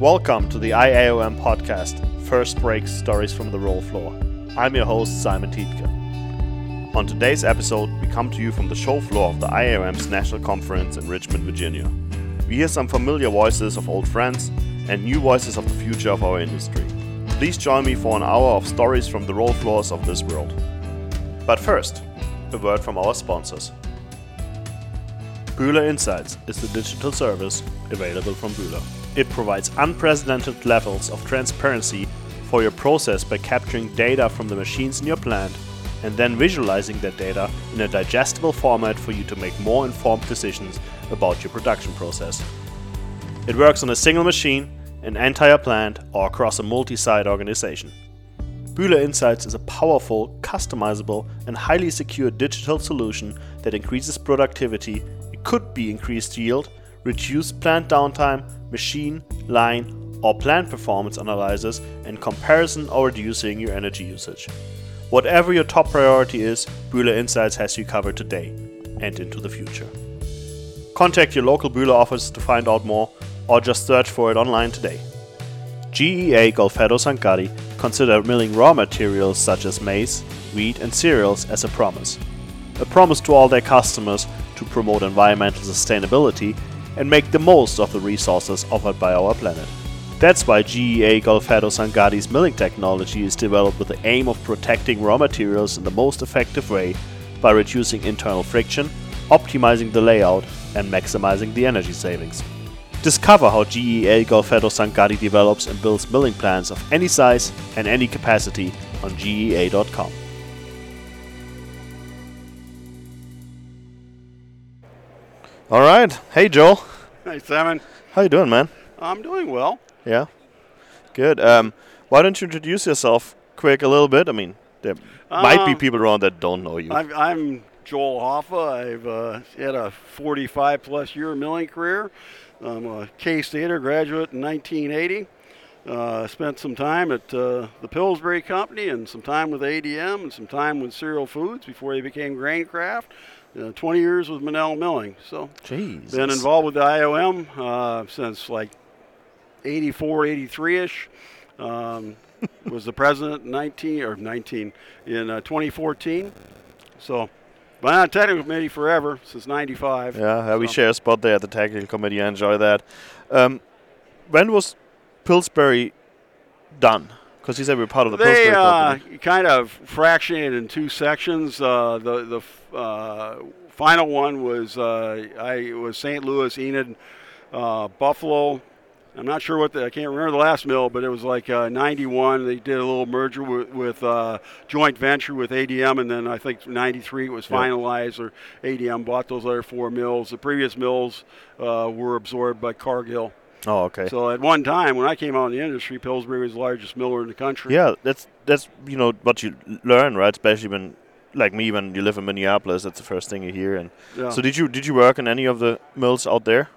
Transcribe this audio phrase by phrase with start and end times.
[0.00, 4.18] Welcome to the IAOM podcast, First Breaks Stories from the Roll Floor.
[4.56, 6.96] I'm your host, Simon Tietke.
[6.96, 10.40] On today's episode, we come to you from the show floor of the IAOM's National
[10.40, 11.86] Conference in Richmond, Virginia.
[12.48, 14.48] We hear some familiar voices of old friends
[14.88, 16.86] and new voices of the future of our industry.
[17.32, 20.54] Please join me for an hour of stories from the roll floors of this world.
[21.46, 22.02] But first,
[22.52, 23.70] a word from our sponsors.
[25.56, 28.82] Bühler Insights is the digital service available from Bühler.
[29.16, 32.06] It provides unprecedented levels of transparency
[32.44, 35.56] for your process by capturing data from the machines in your plant
[36.02, 40.26] and then visualizing that data in a digestible format for you to make more informed
[40.28, 42.42] decisions about your production process.
[43.46, 44.70] It works on a single machine,
[45.02, 47.92] an entire plant, or across a multi site organization.
[48.74, 55.42] Bühler Insights is a powerful, customizable, and highly secure digital solution that increases productivity, it
[55.44, 56.70] could be increased yield,
[57.04, 64.04] reduced plant downtime, machine, line, or plant performance analysis and comparison or reducing your energy
[64.04, 64.48] usage.
[65.10, 68.48] Whatever your top priority is, Bühler Insights has you covered today
[69.00, 69.88] and into the future.
[70.94, 73.10] Contact your local Bühler office to find out more
[73.48, 75.00] or just search for it online today.
[75.90, 80.20] GEA Golfetto Sangati consider milling raw materials such as maize,
[80.54, 82.18] wheat, and cereals as a promise.
[82.80, 84.26] A promise to all their customers
[84.56, 86.56] to promote environmental sustainability
[86.96, 89.68] and make the most of the resources offered by our planet.
[90.18, 95.16] That's why GEA Golfetto Sangati's milling technology is developed with the aim of protecting raw
[95.16, 96.94] materials in the most effective way
[97.40, 98.90] by reducing internal friction,
[99.30, 100.44] optimizing the layout,
[100.76, 102.42] and maximizing the energy savings.
[103.02, 108.06] Discover how GEA Golfetto Sangati develops and builds milling plants of any size and any
[108.06, 110.12] capacity on GEA.com.
[115.70, 116.12] All right.
[116.32, 116.82] Hey, Joel.
[117.24, 117.80] Hey, Simon.
[118.12, 118.68] How you doing, man?
[118.98, 119.78] I'm doing well.
[120.04, 120.26] Yeah.
[121.14, 121.38] Good.
[121.38, 121.72] Um,
[122.08, 124.28] why don't you introduce yourself quick a little bit?
[124.28, 124.94] I mean, there
[125.30, 126.92] might be Um, people around that don't know you.
[126.92, 128.72] I'm, I'm Joel Hoffa.
[128.72, 132.10] I've uh, had a 45 plus year milling career.
[132.60, 135.28] I'm a K Stater graduate in 1980.
[135.86, 140.32] Uh, spent some time at uh, the Pillsbury Company and some time with ADM and
[140.32, 142.34] some time with Cereal Foods before they became
[143.54, 143.68] Graincraft.
[143.68, 145.16] Uh, 20 years with Mennel Milling.
[145.28, 146.10] So Jeez.
[146.12, 148.70] been involved with the IAOM uh, since like
[149.64, 151.10] 84, 83 ish.
[151.58, 152.16] Um,
[152.64, 154.72] was the president in 19 or 19
[155.06, 156.32] in uh, 2014.
[156.98, 157.28] So,
[157.80, 160.16] been on technical committee forever since 95.
[160.16, 162.20] Yeah, uh, we share a spot there at the technical committee.
[162.20, 162.82] I enjoy that.
[163.30, 163.60] Um,
[164.30, 164.76] when was
[165.24, 165.92] Pillsbury
[166.78, 167.08] done?
[167.40, 170.88] Because he said we are part of the They uh, kind of fractionated in two
[170.88, 171.60] sections.
[171.60, 173.36] Uh, the the f- uh,
[173.70, 176.24] final one was uh, I was St.
[176.24, 176.96] Louis, Enid,
[177.52, 178.60] uh, Buffalo.
[179.16, 181.50] I'm not sure what the, I can't remember the last mill, but it was like
[181.50, 182.46] uh, 91.
[182.46, 186.38] They did a little merger with, with uh, joint venture with ADM, and then I
[186.38, 190.30] think 93 it was finalized, or ADM bought those other four mills.
[190.30, 191.24] The previous mills
[191.58, 193.32] uh, were absorbed by Cargill.
[193.66, 194.08] Oh, okay.
[194.08, 196.96] So at one time, when I came out in the industry, Pillsbury was the largest
[196.96, 197.74] miller in the country.
[197.74, 200.34] yeah, that's that's you know what you l- learn, right?
[200.34, 200.96] Especially when,
[201.34, 203.76] like me, when you live in Minneapolis, that's the first thing you hear.
[203.76, 204.30] And Yeah.
[204.30, 206.68] so, did you did you work in any of the mills out there?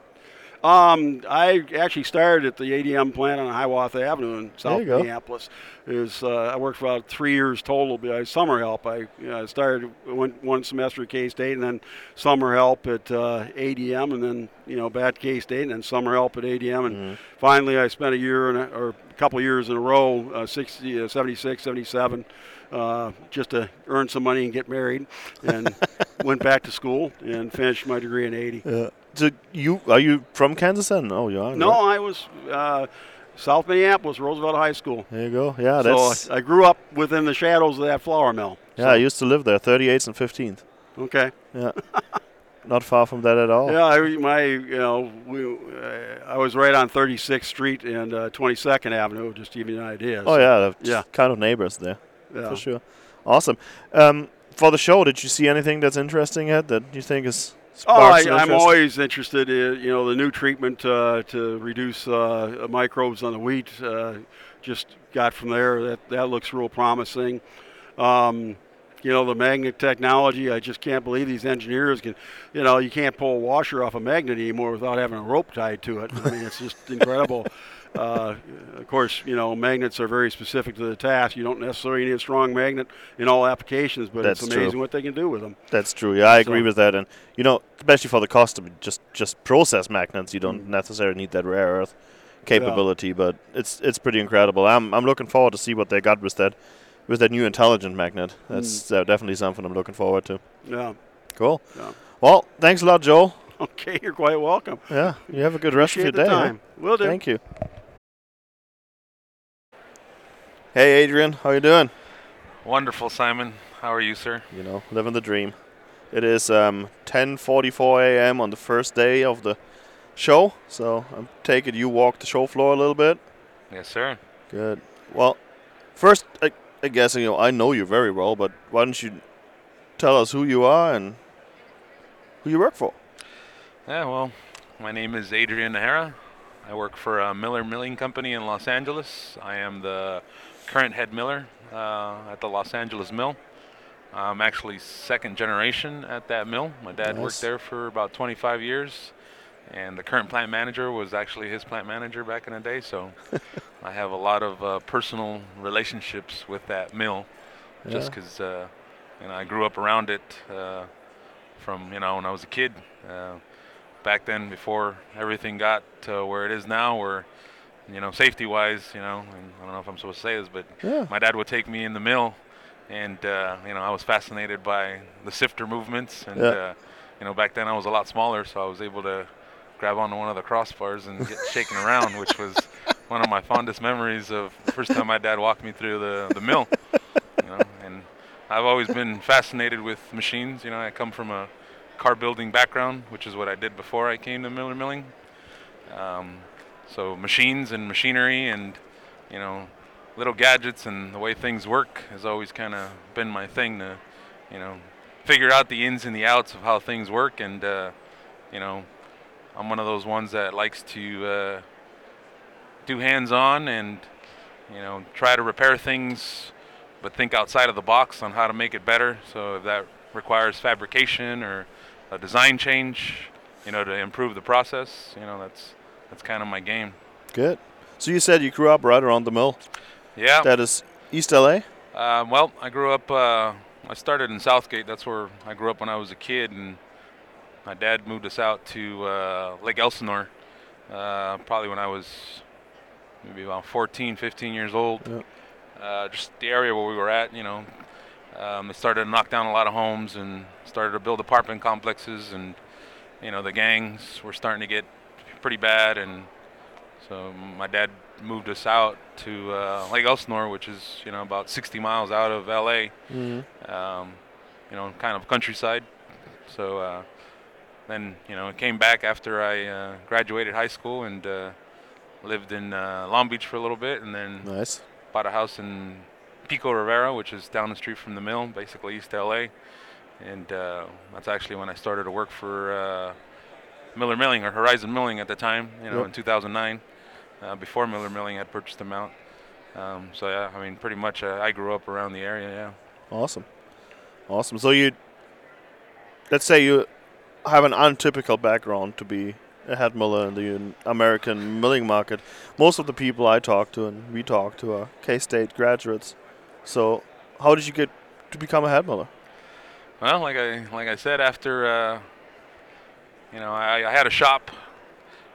[0.63, 4.79] Um, I actually started at the ADM plant on Hiawatha Avenue in South.
[5.00, 5.50] Minneapolis.
[5.85, 7.97] Was, uh, I worked for about three years total.
[7.97, 8.88] But I summer help.
[8.88, 9.07] I
[9.47, 11.81] started went one semester at K State, and then
[12.16, 16.13] summer help at uh, ADM, and then you know back K State, and then summer
[16.13, 17.18] help at ADM, and Mhm.
[17.40, 20.31] finally I spent a year and a, or a couple of years in a row,
[20.34, 22.24] uh, 60, uh, 76, 77.
[22.72, 25.06] Uh, just to earn some money and get married,
[25.44, 25.75] and
[26.24, 28.63] went back to school and finished my degree in 80.
[28.66, 28.90] Yeah.
[29.16, 31.12] So you are you from Kansas then?
[31.12, 31.56] Oh, you are.
[31.56, 31.96] No, right?
[31.96, 32.88] I was uh,
[33.35, 35.06] South Minneapolis, Roosevelt High School.
[35.12, 35.56] There you go.
[35.57, 38.57] Yeah, so that's I grew up within the shadows of that flour mill.
[38.75, 38.90] yeah.
[38.90, 40.60] I used to live there, 38th and 15th.
[40.98, 41.31] Okay.
[41.54, 41.71] Yeah,
[42.65, 43.71] not far from that at all.
[43.71, 48.30] Yeah, I, my you know we, uh, I was right on 36th Street and uh,
[48.30, 50.24] 22nd Avenue, just to give you an idea.
[50.25, 51.04] Oh So, yeah, yeah.
[51.12, 51.98] kind of neighbors there
[52.33, 52.50] yeah.
[52.50, 52.81] for sure.
[53.25, 53.57] Awesome.
[53.94, 57.56] Um, for the show, did you see anything that's interesting yet that you think is
[57.88, 62.68] Oh, I, I'm always interested in you know the new treatment uh, to reduce uh,
[62.70, 63.70] microbes on the wheat.
[63.81, 64.16] Uh,
[64.62, 65.81] just got from there.
[65.84, 67.42] That that looks real promising.
[67.98, 68.56] Um,
[69.02, 70.50] you know the magnet technology.
[70.50, 72.16] I just can't believe these engineers can.
[72.54, 75.52] You know you can't pull a washer off a magnet anymore without having a rope
[75.52, 76.12] tied to it.
[76.14, 77.46] I mean it's just incredible.
[77.95, 78.36] Uh,
[78.78, 81.36] of course, you know magnets are very specific to the task.
[81.38, 82.88] You don't necessarily need a strong magnet
[83.18, 84.62] in all applications, but That's it's true.
[84.63, 85.56] amazing what they can do with them.
[85.69, 86.13] That's true.
[86.18, 86.95] Yeah, I agree So- with that.
[86.95, 87.06] And
[87.38, 90.69] you know, especially for the cost of just just process magnets, you don't Mm.
[90.69, 91.94] necessarily need that rare earth
[92.45, 94.66] capability, but it's it's pretty incredible.
[94.66, 96.56] I'm I'm looking forward to see what they got with that
[97.07, 98.36] with that new intelligent magnet.
[98.50, 100.40] That's uh, definitely something I'm looking forward to.
[100.68, 100.94] Yeah.
[101.36, 101.62] Cool.
[101.78, 101.92] Yeah.
[102.22, 103.36] Well, thanks a lot, Joel.
[103.62, 104.80] Okay, you're quite welcome.
[104.90, 106.48] Yeah, you have a good rest Appreciate of your day.
[106.50, 106.54] Huh?
[106.78, 107.06] Will do.
[107.06, 107.40] Thank you.
[110.74, 111.92] Hey, Adrian, how you doing?
[112.66, 113.54] Wonderful, Simon.
[113.81, 114.42] How are you, sir?
[114.52, 115.54] You know, living the dream.
[116.12, 118.42] It is um, 10:44 a.m.
[118.42, 119.56] on the first day of the
[120.16, 123.20] show, so I'm taking you walk the show floor a little bit.
[123.72, 124.18] Yes, sir.
[124.50, 124.81] Good.
[125.14, 125.38] Well,
[125.94, 129.22] first, I, I guess you know I know you very well, but why don't you
[130.00, 131.18] tell us who you are and
[132.44, 132.94] who you work for?
[133.88, 134.31] Yeah, well,
[134.80, 136.16] my name is Adrian Nahara.
[136.68, 139.38] I work for a Miller Milling Company in Los Angeles.
[139.40, 140.24] I am the
[140.74, 143.36] current head miller uh, at the Los Angeles mill.
[144.12, 146.72] I'm actually second generation at that mill.
[146.84, 147.22] My dad Nice.
[147.22, 149.14] worked there for about 25 years,
[149.70, 152.81] and the current plant manager was actually his plant manager back in the day.
[152.81, 153.12] So
[153.84, 157.28] I have a lot of uh, personal relationships with that mill,
[157.88, 158.68] just because uh,
[159.22, 160.86] you know I grew up around it uh,
[161.64, 162.74] from you know when I was a kid.
[163.08, 163.36] Uh,
[164.04, 167.28] back then, before everything got to where it is now, where
[167.91, 170.50] you know safety-wise, you know, and I don't know if I'm supposed to say this,
[170.51, 171.06] but Yeah.
[171.09, 172.35] my dad would take me in the mill,
[172.89, 176.50] and uh, you know I was fascinated by the sifter movements, and Yeah.
[176.50, 176.74] uh,
[177.19, 179.27] you know back then I was a lot smaller, so I was able to
[179.80, 182.68] grab onto one of the crossbars and get shaken around, which was
[183.09, 186.31] one of my fondest memories of the first time my dad walked me through the
[186.33, 186.68] the mill.
[187.44, 188.03] You know, and
[188.50, 190.63] I've always been fascinated with machines.
[190.63, 191.47] You know, I come from a
[191.97, 195.06] car building background, which is what I did before I came to Miller Milling.
[195.94, 196.38] Um,
[196.94, 198.74] so machines and machinery and
[199.31, 199.68] you know
[200.18, 203.98] little gadgets and the way things work has always kind of been my thing to
[204.51, 204.78] you know
[205.25, 207.92] figure out the ins and the outs of how things work and uh,
[208.51, 208.84] you know
[209.56, 211.62] I'm one of those ones that likes to uh,
[212.86, 214.00] do hands-on and
[214.72, 216.51] you know try to repair things
[217.01, 219.19] but think outside of the box on how to make it better.
[219.34, 221.68] So if that requires fabrication or
[222.12, 223.30] a design change
[223.66, 225.74] you know to improve the process you know that's
[226.13, 226.94] that's kind of my game
[227.33, 227.57] Good.
[227.98, 229.57] So you said you grew up right around the mill.
[230.15, 231.62] yeah That is East LA.
[231.95, 233.10] Uh, well, I grew up.
[233.10, 233.54] Uh,
[233.89, 234.86] I started in Southgate.
[234.86, 236.77] That's where I grew up when I was a kid, and
[237.65, 240.30] my dad moved us out to uh, Lake Elsinore.
[240.92, 242.07] Uh, probably when I was
[243.24, 245.07] maybe about 14, 15 years old.
[245.07, 245.25] Yep.
[245.81, 247.66] Uh, just the area where we were at, you know.
[248.38, 251.62] Um, they started to knock down a lot of homes and started to build apartment
[251.62, 252.54] complexes, and
[253.24, 254.86] you know the gangs were starting to get
[255.44, 256.24] pretty bad, and
[257.07, 257.92] so my dad
[258.24, 262.31] moved us out to uh, Lake Elsinore, which is you know about 60 miles out
[262.31, 262.88] of LA.
[263.12, 263.72] Mm-hmm.
[263.72, 264.13] Um,
[264.72, 265.84] you know, kind of countryside.
[266.48, 267.04] So uh,
[267.88, 271.51] then you know, came back after I uh, graduated high school and uh,
[272.24, 274.81] lived in uh, Long Beach for a little bit, and then Nice.
[275.12, 275.98] bought a house in
[276.48, 279.48] Pico Rivera, which is down the street from the mill, basically East LA.
[280.24, 283.13] And uh, that's actually when I started to work for uh,
[283.95, 286.06] Miller Milling or Horizon Milling at the time, you know, Yep.
[286.07, 286.81] in 2009,
[287.42, 289.12] uh, before Miller Milling had purchased them out.
[289.75, 292.50] Um, so yeah, I mean, pretty much uh, I grew up around the area.
[292.50, 292.72] Yeah.
[293.18, 293.45] Awesome.
[294.30, 294.57] Awesome.
[294.57, 294.92] So you,
[296.31, 296.85] let's say you
[297.45, 299.35] have an untypical background to be
[299.68, 302.19] a head miller in the American milling market.
[302.57, 306.16] Most of the people I talk to and we talk to are K-State graduates.
[306.66, 307.04] So
[307.40, 307.90] how did you get
[308.31, 309.07] to become a head miller?
[310.02, 312.00] Well, like I like I said, after uh,
[313.33, 314.52] you know, I, I had a shop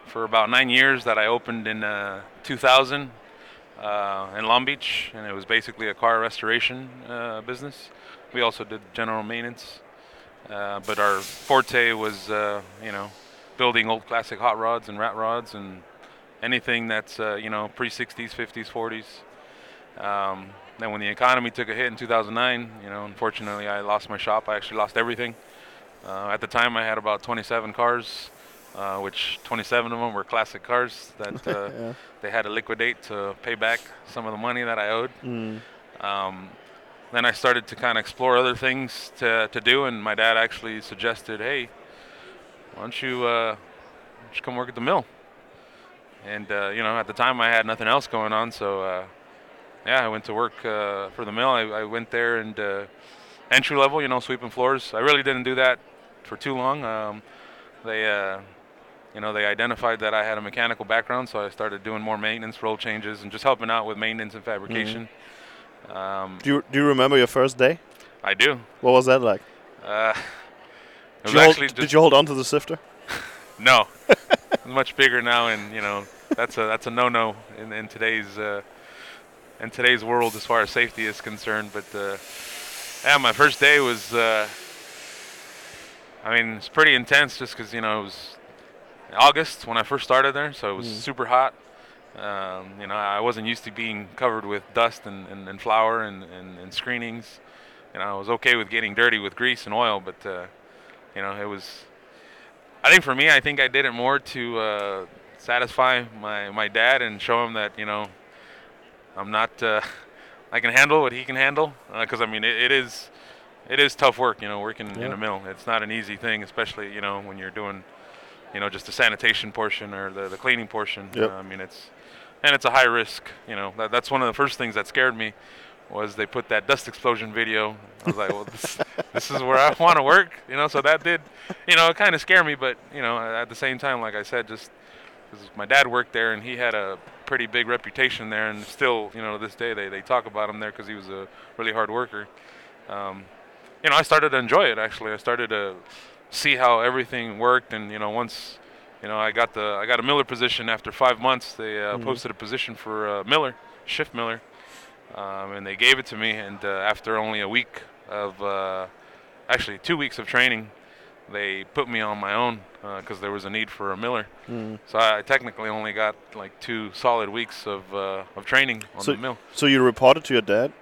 [0.07, 3.11] for about nine years that I opened in uh, 2000
[3.81, 7.91] uh, in Long Beach, and it was basically a car restoration uh, business.
[8.33, 9.81] We also did general maintenance,
[10.49, 13.11] uh, but our forte was uh, you know
[13.57, 15.83] building old classic hot rods and rat rods and
[16.41, 20.03] anything that's uh, you know pre 60s, 50s, 40s.
[20.05, 24.09] Um, then when the economy took a hit in 2009, you know, unfortunately, I lost
[24.09, 24.49] my shop.
[24.49, 25.35] I actually lost everything.
[26.07, 28.31] Uh, at the time, I had about 27 cars,
[28.75, 31.95] uh, which 27 of them were classic cars that uh, yeah.
[32.23, 35.11] they had to liquidate to pay back some of the money that I owed.
[35.23, 35.61] Mm.
[36.01, 36.51] Um,
[37.13, 40.37] then I started to kind of explore other things to, to do, and my dad
[40.37, 41.71] actually suggested, "Hey,
[42.75, 43.57] why don't you uh,
[44.31, 45.07] just come work at the mill?"
[46.27, 49.05] And uh, you know, at the time I had nothing else going on, so uh,
[49.87, 51.49] yeah, I went to work uh, for the mill.
[51.49, 52.85] I, I went there and uh,
[53.51, 54.93] entry level, you know, sweeping floors.
[54.95, 55.79] I really didn't do that
[56.23, 56.85] for too long.
[56.85, 57.23] Um,
[57.85, 58.41] they, uh,
[59.15, 62.19] you know, they identified that I had a mechanical background, so I started doing more
[62.19, 65.09] maintenance, roll changes, and just helping out with maintenance and fabrication.
[65.89, 67.79] Um, Do you do you remember your first day?
[68.23, 68.61] I do.
[68.81, 69.41] What was that like?
[69.85, 72.79] Uh, it Did was you, hold, did you hold on to the sifter?
[73.59, 73.87] no.
[74.09, 76.05] it's much bigger now, and you know,
[76.37, 78.61] that's a that's a no-no in, in today's uh,
[79.61, 81.71] in today's world as far as safety is concerned.
[81.73, 82.17] But uh,
[83.05, 84.13] yeah, my first day was.
[84.13, 84.47] Uh,
[86.25, 88.37] I mean, it's pretty intense just because you know it was
[89.17, 91.01] August when I first started there, so it was Mm.
[91.01, 91.55] super hot.
[92.17, 96.03] Um, you know, I wasn't used to being covered with dust and, and, and flour
[96.03, 97.39] and, and, and screenings.
[97.95, 100.47] You know, I was okay with getting dirty with grease and oil, but uh,
[101.15, 101.85] you know, it was.
[102.83, 106.69] I think for me, I think I did it more to uh, satisfy my, my
[106.69, 108.09] dad and show him that you know,
[109.17, 109.63] I'm not.
[109.63, 109.81] Uh,
[110.53, 113.11] I can handle what he can handle because I mean, it, it is.
[113.69, 115.43] It is tough work, you know, working in a mill.
[115.47, 117.85] It's not an easy thing, especially you know when you're doing
[118.55, 121.11] you know, just the sanitation portion or the, the cleaning portion.
[121.15, 121.31] Yep.
[121.31, 121.91] Uh, I mean, it's
[122.43, 123.31] and it's a high risk.
[123.49, 125.33] You know, that, that's one of the first things that scared me
[125.91, 127.77] was they put that dust explosion video.
[128.05, 128.79] I was like, well, this,
[129.13, 130.33] this is where I want to work.
[130.49, 131.21] You know, so that did,
[131.67, 132.55] you know, it kind of scare me.
[132.55, 134.71] But you know, at the same time, like I said, just
[135.31, 136.99] 'cause my dad worked there and he had a
[137.29, 140.49] pretty big reputation there, and still, you know, to this day they, they talk about
[140.49, 142.27] him there because he was a really hard worker.
[142.89, 143.25] Um,
[143.85, 145.13] you know, I started to enjoy it actually.
[145.13, 145.75] I started to
[146.31, 148.59] see how everything worked, and you know, once
[149.03, 151.53] you know, I got the I got a Miller position after five months.
[151.53, 152.05] They uh, Mhm.
[152.05, 153.55] posted a position for uh, Miller,
[153.85, 154.41] shift Miller,
[155.15, 156.31] um, and they gave it to me.
[156.31, 158.87] And uh, after only a week of, uh,
[159.51, 160.71] actually two weeks of training,
[161.33, 162.61] they put me on my own
[163.01, 164.27] because there was a need for a Miller.
[164.49, 164.79] Mm.
[164.87, 169.13] So I technically only got like two solid weeks of uh, of training on So-
[169.13, 169.39] the mill.
[169.53, 170.73] So you reported to your dad?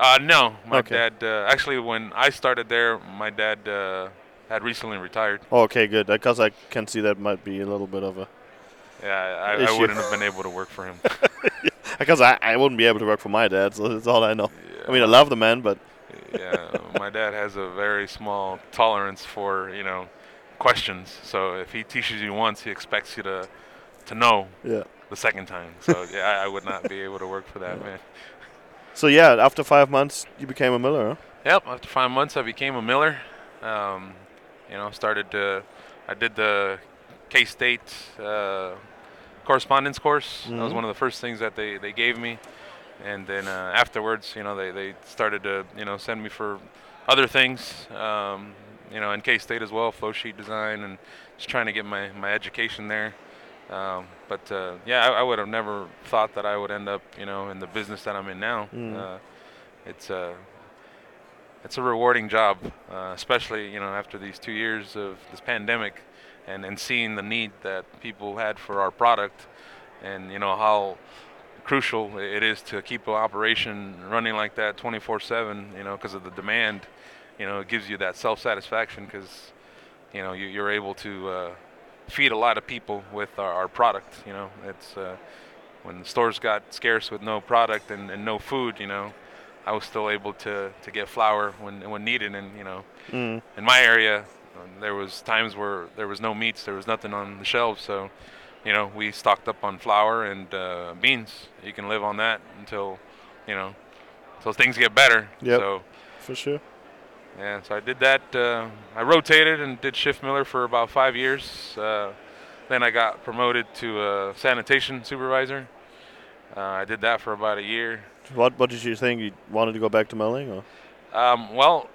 [0.00, 0.96] Uh, no, my Okay.
[0.96, 1.14] dad.
[1.22, 4.08] Uh, actually, when I started there, my dad uh,
[4.48, 5.40] had recently retired.
[5.52, 6.06] Oh, okay, good.
[6.06, 8.26] Because I can see that might be a little bit of a.
[9.02, 9.14] Yeah,
[9.58, 10.96] I, I wouldn't have been able to work for him.
[11.98, 14.34] Because I, I wouldn't be able to work for my dad, so that's all I
[14.34, 14.50] know.
[14.50, 15.78] Yeah, I mean, I love the man, but
[16.38, 20.08] yeah, my dad has a very small tolerance for you know
[20.58, 21.18] questions.
[21.22, 23.48] So if he teaches you once, he expects you to
[24.06, 24.84] to know yeah.
[25.10, 25.74] the second time.
[25.80, 27.98] So yeah, I, I would not be able to work for that man.
[28.94, 31.16] So yeah, after five months, you became a miller, huh?
[31.44, 31.62] Yep.
[31.66, 33.18] After five months, I became a miller.
[33.62, 34.12] Um,
[34.70, 35.62] you know, started to.
[36.08, 36.78] I did the
[37.30, 37.80] K State
[38.20, 38.72] uh,
[39.44, 40.46] correspondence course.
[40.48, 40.76] That was Mhm.
[40.76, 42.38] one of the first things that they, they gave me,
[43.04, 46.58] and then uh, afterwards, you know, they, they started to you know send me for
[47.08, 47.86] other things.
[47.90, 48.54] Um,
[48.92, 50.98] you know, in K State as well, flow sheet design, and
[51.36, 53.14] just trying to get my, my education there.
[53.70, 57.02] Um, but uh, yeah, I, I would have never thought that I would end up,
[57.18, 58.68] you know, in the business that I'm in now.
[58.74, 58.96] Mm.
[58.96, 59.18] Uh,
[59.86, 60.34] it's a
[61.64, 62.58] it's a rewarding job,
[62.90, 66.02] uh, especially you know after these two years of this pandemic,
[66.46, 69.46] and and seeing the need that people had for our product,
[70.02, 70.98] and you know how
[71.64, 75.76] crucial it is to keep an operation running like that 24/7.
[75.76, 76.82] You know because of the demand,
[77.38, 79.52] you know it gives you that self-satisfaction because
[80.12, 81.50] you know you, you're able to uh,
[82.08, 84.14] feed a lot of people with our, our product.
[84.26, 85.16] You know it's uh,
[85.82, 88.76] when the stores got scarce with no product and, and no food.
[88.78, 89.12] You know
[89.64, 93.42] I was still able to, to get flour when when needed, and you know, Mm.
[93.56, 94.24] in my area,
[94.56, 97.82] um, there was times where there was no meats, there was nothing on the shelves,
[97.82, 98.10] so
[98.64, 101.48] you know, we stocked up on flour and uh, beans.
[101.64, 102.98] You can live on that until,
[103.46, 103.74] you know,
[104.38, 105.28] until things get better.
[105.40, 105.60] Yep.
[105.60, 105.82] So
[106.20, 106.60] For sure.
[107.38, 108.34] yeah, so I did that.
[108.34, 111.76] Uh, I rotated and did shift miller for about five years.
[111.76, 112.12] Uh,
[112.68, 115.68] then I got promoted to a sanitation supervisor.
[116.56, 118.04] Uh, I did that for about a year.
[118.34, 119.20] What What did you think?
[119.20, 120.64] You wanted to go back to milling, or?
[121.12, 121.88] Um, well,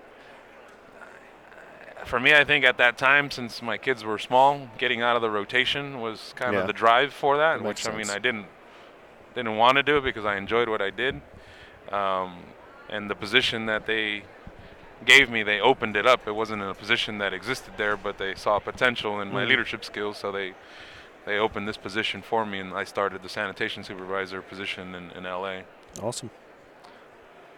[2.06, 5.22] for me, I think at that time, since my kids were small, getting out of
[5.22, 6.62] the rotation was kind Yeah.
[6.62, 7.62] of the drive for that.
[7.62, 8.10] Which I mean.
[8.10, 8.48] I didn't
[9.36, 11.22] didn't want to do it because I enjoyed what I did,
[11.92, 12.38] um,
[12.89, 14.24] and the position that they
[15.06, 16.27] gave me, they opened it up.
[16.27, 19.50] It wasn't in a position that existed there, but they saw potential in my Mhm.
[19.50, 20.54] leadership skills, so they
[21.25, 25.25] they opened this position for me, and I started the sanitation supervisor position in, in
[25.25, 25.63] LA.
[26.01, 26.30] Awesome.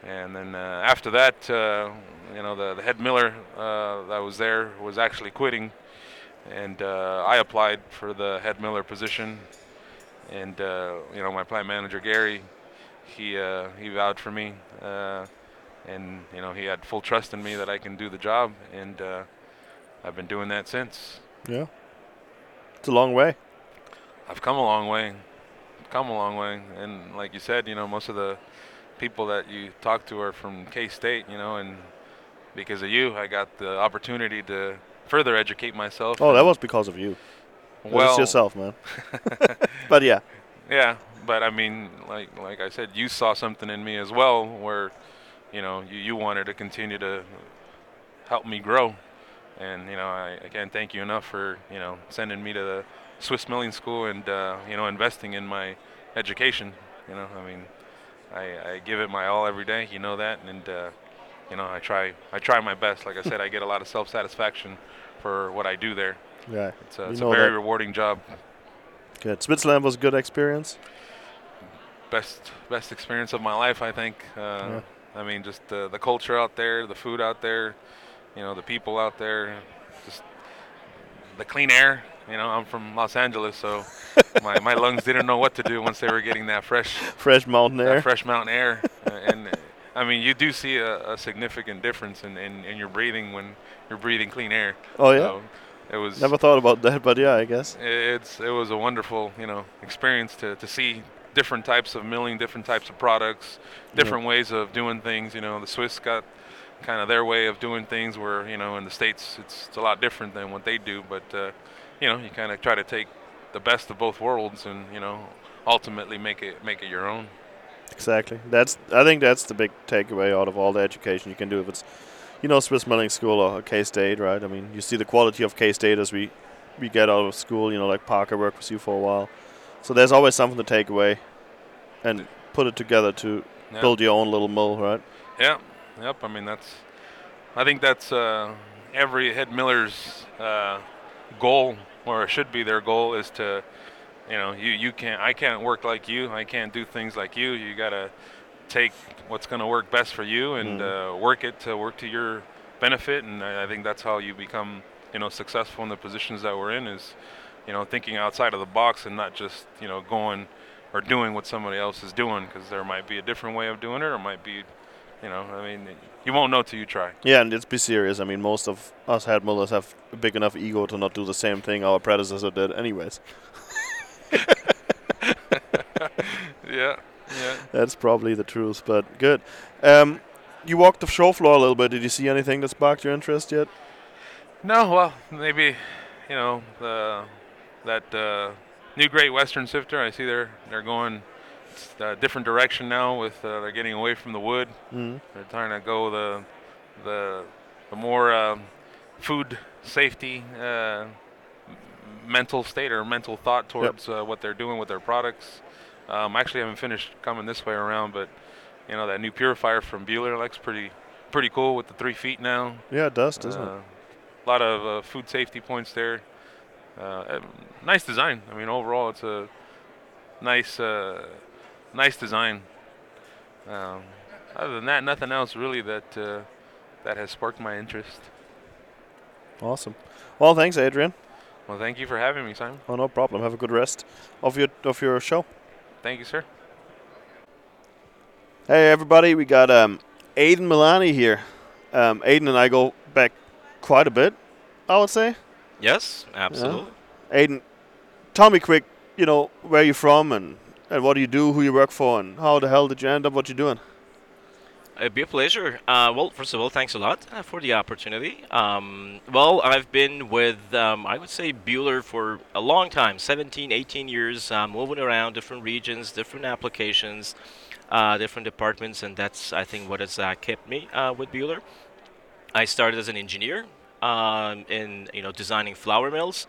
[0.04, 1.92] And then uh, after that, uh,
[2.34, 5.72] you know, the, the head miller uh, that was there was actually quitting,
[6.50, 9.40] and uh, I applied for the head miller position.
[10.32, 12.42] And uh, you know, my plant manager Gary,
[13.06, 15.26] he uh, he vouched for me, uh,
[15.88, 18.54] and you know, he had full trust in me that I can do the job,
[18.72, 19.24] and uh,
[20.04, 21.20] I've been doing that since.
[21.48, 21.66] Yeah.
[22.76, 23.36] It's a long way.
[24.30, 25.14] I've come a long way,
[25.90, 28.38] come a long way, and like you said, you know, most of the
[29.00, 31.78] people that you talk to are from K State, you know, and
[32.56, 34.76] because of you, I got the opportunity to
[35.08, 36.22] further educate myself.
[36.22, 37.16] Oh, that was because of you.
[37.84, 38.74] Well, was yourself, man.
[39.90, 40.20] but yeah.
[40.70, 44.46] yeah, but I mean, like like I said, you saw something in me as well,
[44.46, 44.92] where
[45.54, 47.24] you know you, you wanted to continue to
[48.28, 48.96] help me grow,
[49.60, 52.60] and you know I, I can't thank you enough for you know sending me to
[52.60, 52.84] the
[53.20, 55.76] Swiss milling school and uh, you know investing in my
[56.16, 56.74] education.
[57.08, 57.64] You know, I mean,
[58.34, 59.88] I, I give it my all every day.
[59.92, 60.90] You know that, and uh,
[61.50, 63.06] you know I try I try my best.
[63.06, 64.78] Like I said, I get a lot of self satisfaction
[65.22, 66.18] for what I do there.
[66.52, 66.72] Yeah.
[66.82, 67.56] It's, a, it's a very that.
[67.56, 68.20] rewarding job.
[69.22, 69.44] Good.
[69.44, 70.78] Switzerland was a good experience.
[72.10, 74.16] Best best experience of my life, I think.
[74.36, 74.82] Uh, Yeah.
[75.16, 77.76] I mean, just the the culture out there, the food out there,
[78.36, 79.60] you know, the people out there,
[80.06, 80.22] just
[81.38, 82.04] the clean air.
[82.30, 83.84] You know, I'm from Los Angeles, so
[84.44, 87.48] my, my lungs didn't know what to do once they were getting that fresh Fresh
[87.48, 88.02] mountain air.
[88.02, 88.82] fresh mountain air.
[89.06, 89.52] Uh, and uh,
[89.96, 93.56] I mean, you do see a, a significant difference in, in, in your breathing when
[93.90, 94.76] you're breathing clean air.
[95.00, 95.20] oh yeah.
[95.20, 95.42] So
[95.92, 97.76] it was Never thought about that, but yeah, I guess.
[97.82, 101.02] it's it was a wonderful you know experience to, to see
[101.34, 103.58] different types of milling, different types of products,
[103.96, 105.34] different ways of doing things.
[105.34, 106.24] You know, the Swiss got
[106.84, 109.78] kind of their way of doing things, where you know in the states it's, it's
[109.78, 111.04] a lot different than what they do.
[111.10, 111.52] But uh,
[112.00, 113.08] you know, you kind of try to take
[113.54, 115.26] the best of both worlds and you know
[115.66, 117.28] ultimately make it make it your own.
[117.92, 118.40] Exactly.
[118.50, 118.78] That's.
[118.94, 121.60] I think that's the big takeaway out of all the education you can do.
[121.60, 121.84] If it's,
[122.42, 124.44] you know, Swiss Milling School or K State, right?
[124.44, 126.30] I mean, you see the quality of K State as we
[126.80, 127.72] we get out of school.
[127.74, 129.30] You know, like Parker worked with you for a while,
[129.82, 131.20] so there's always something to take away,
[132.04, 133.82] and put it together to Yeah.
[133.82, 135.02] build your own little mill, right?
[135.40, 135.58] Yeah,
[136.02, 136.24] yep.
[136.24, 136.68] I mean that's,
[137.56, 138.54] I think that's uh,
[138.94, 140.80] every head miller's uh,
[141.40, 143.64] goal, or it should be their goal, is to,
[144.30, 147.36] you know, you you can't, I can't work like you, I can't do things like
[147.38, 147.52] you.
[147.52, 148.10] You gotta
[148.68, 148.94] take
[149.28, 152.44] what's gonna work best for you and uh, work it to work to your
[152.80, 154.84] benefit, and I, I think that's how you become,
[155.14, 156.88] you know, successful in the positions that we're in.
[156.88, 157.14] Is,
[157.68, 160.48] you know, thinking outside of the box and not just, you know, going
[160.94, 163.80] or doing what somebody else is doing, because there might be a different way of
[163.80, 164.64] doing it, or might be
[165.24, 165.88] you know, I mean,
[166.26, 167.12] you won't know till you try.
[167.24, 168.20] Yeah, and let's be serious.
[168.20, 171.26] I mean, most of us head millers have a big enough ego to not do
[171.26, 173.20] the same thing our predecessor did, anyways.
[176.70, 176.98] Yeah,
[177.42, 177.58] yeah.
[177.72, 179.42] That's probably the truth, but good.
[179.82, 180.22] Um,
[180.66, 181.92] you walked the show floor a little bit.
[181.92, 183.68] Did you see anything that sparked your interest yet?
[184.64, 185.76] No, well, maybe,
[186.30, 187.26] you know, the
[187.86, 188.52] that uh,
[188.96, 190.02] new Great Western Sifter.
[190.02, 191.24] I see they're they're going
[192.00, 193.20] a different direction now.
[193.20, 194.68] With uh, they're getting away from the wood.
[194.94, 195.18] Mm-hmm.
[195.34, 196.44] They're trying to go the
[197.04, 197.44] the
[197.90, 198.64] the more um,
[199.20, 201.06] food safety uh,
[202.28, 205.62] mental state or mental thought towards uh, what they're doing with their products.
[206.08, 208.30] Um, actually, haven't finished coming this way around, but
[208.88, 210.92] you know that new purifier from Bueller looks pretty
[211.32, 212.76] pretty cool with the three feet now.
[212.92, 213.82] Yeah, it does, doesn't Uh, it?
[214.46, 216.22] A lot of uh, food safety points there.
[216.98, 217.40] Uh, uh,
[217.86, 218.42] nice design.
[218.52, 219.48] I mean, overall, it's a
[220.42, 221.28] nice, uh,
[221.94, 222.62] nice design.
[223.68, 224.04] Um,
[224.56, 226.42] other than that, nothing else really that uh,
[227.04, 228.22] that has sparked my interest.
[229.62, 229.96] Awesome.
[230.40, 231.14] Well, thanks, Adrian.
[231.68, 232.80] Well, thank you for having me, Simon.
[232.88, 233.42] Oh, no problem.
[233.42, 234.06] Have a good rest
[234.42, 235.46] of your of your show.
[236.02, 236.44] Thank you, sir.
[238.68, 239.36] Hey, everybody.
[239.36, 240.00] We got um,
[240.36, 241.42] Aiden Milani here.
[241.92, 243.32] Um, Aiden and I go back
[243.82, 244.34] quite a bit,
[244.88, 245.36] I would say.
[245.82, 246.92] Yes, absolutely.
[247.32, 247.62] Aiden,
[248.34, 248.84] tell me quick,
[249.18, 250.58] you know, where you're from and,
[250.90, 253.10] and what do you do, who you work for, and how the hell did you
[253.10, 253.80] end up what you're doing?
[255.00, 255.80] It'd be a pleasure.
[255.88, 258.44] Uh, well, first of all, thanks a lot uh, for the opportunity.
[258.52, 263.72] Um, well, I've been with, um, I would say, Bühler for a long time 17,
[263.72, 267.34] 18 years, uh, moving around different regions, different applications,
[267.90, 271.60] uh, different departments, and that's, I think, what has uh, kept me uh, with Bühler.
[272.54, 273.68] I started as an engineer
[274.02, 276.46] um, in, you know, designing flour mills.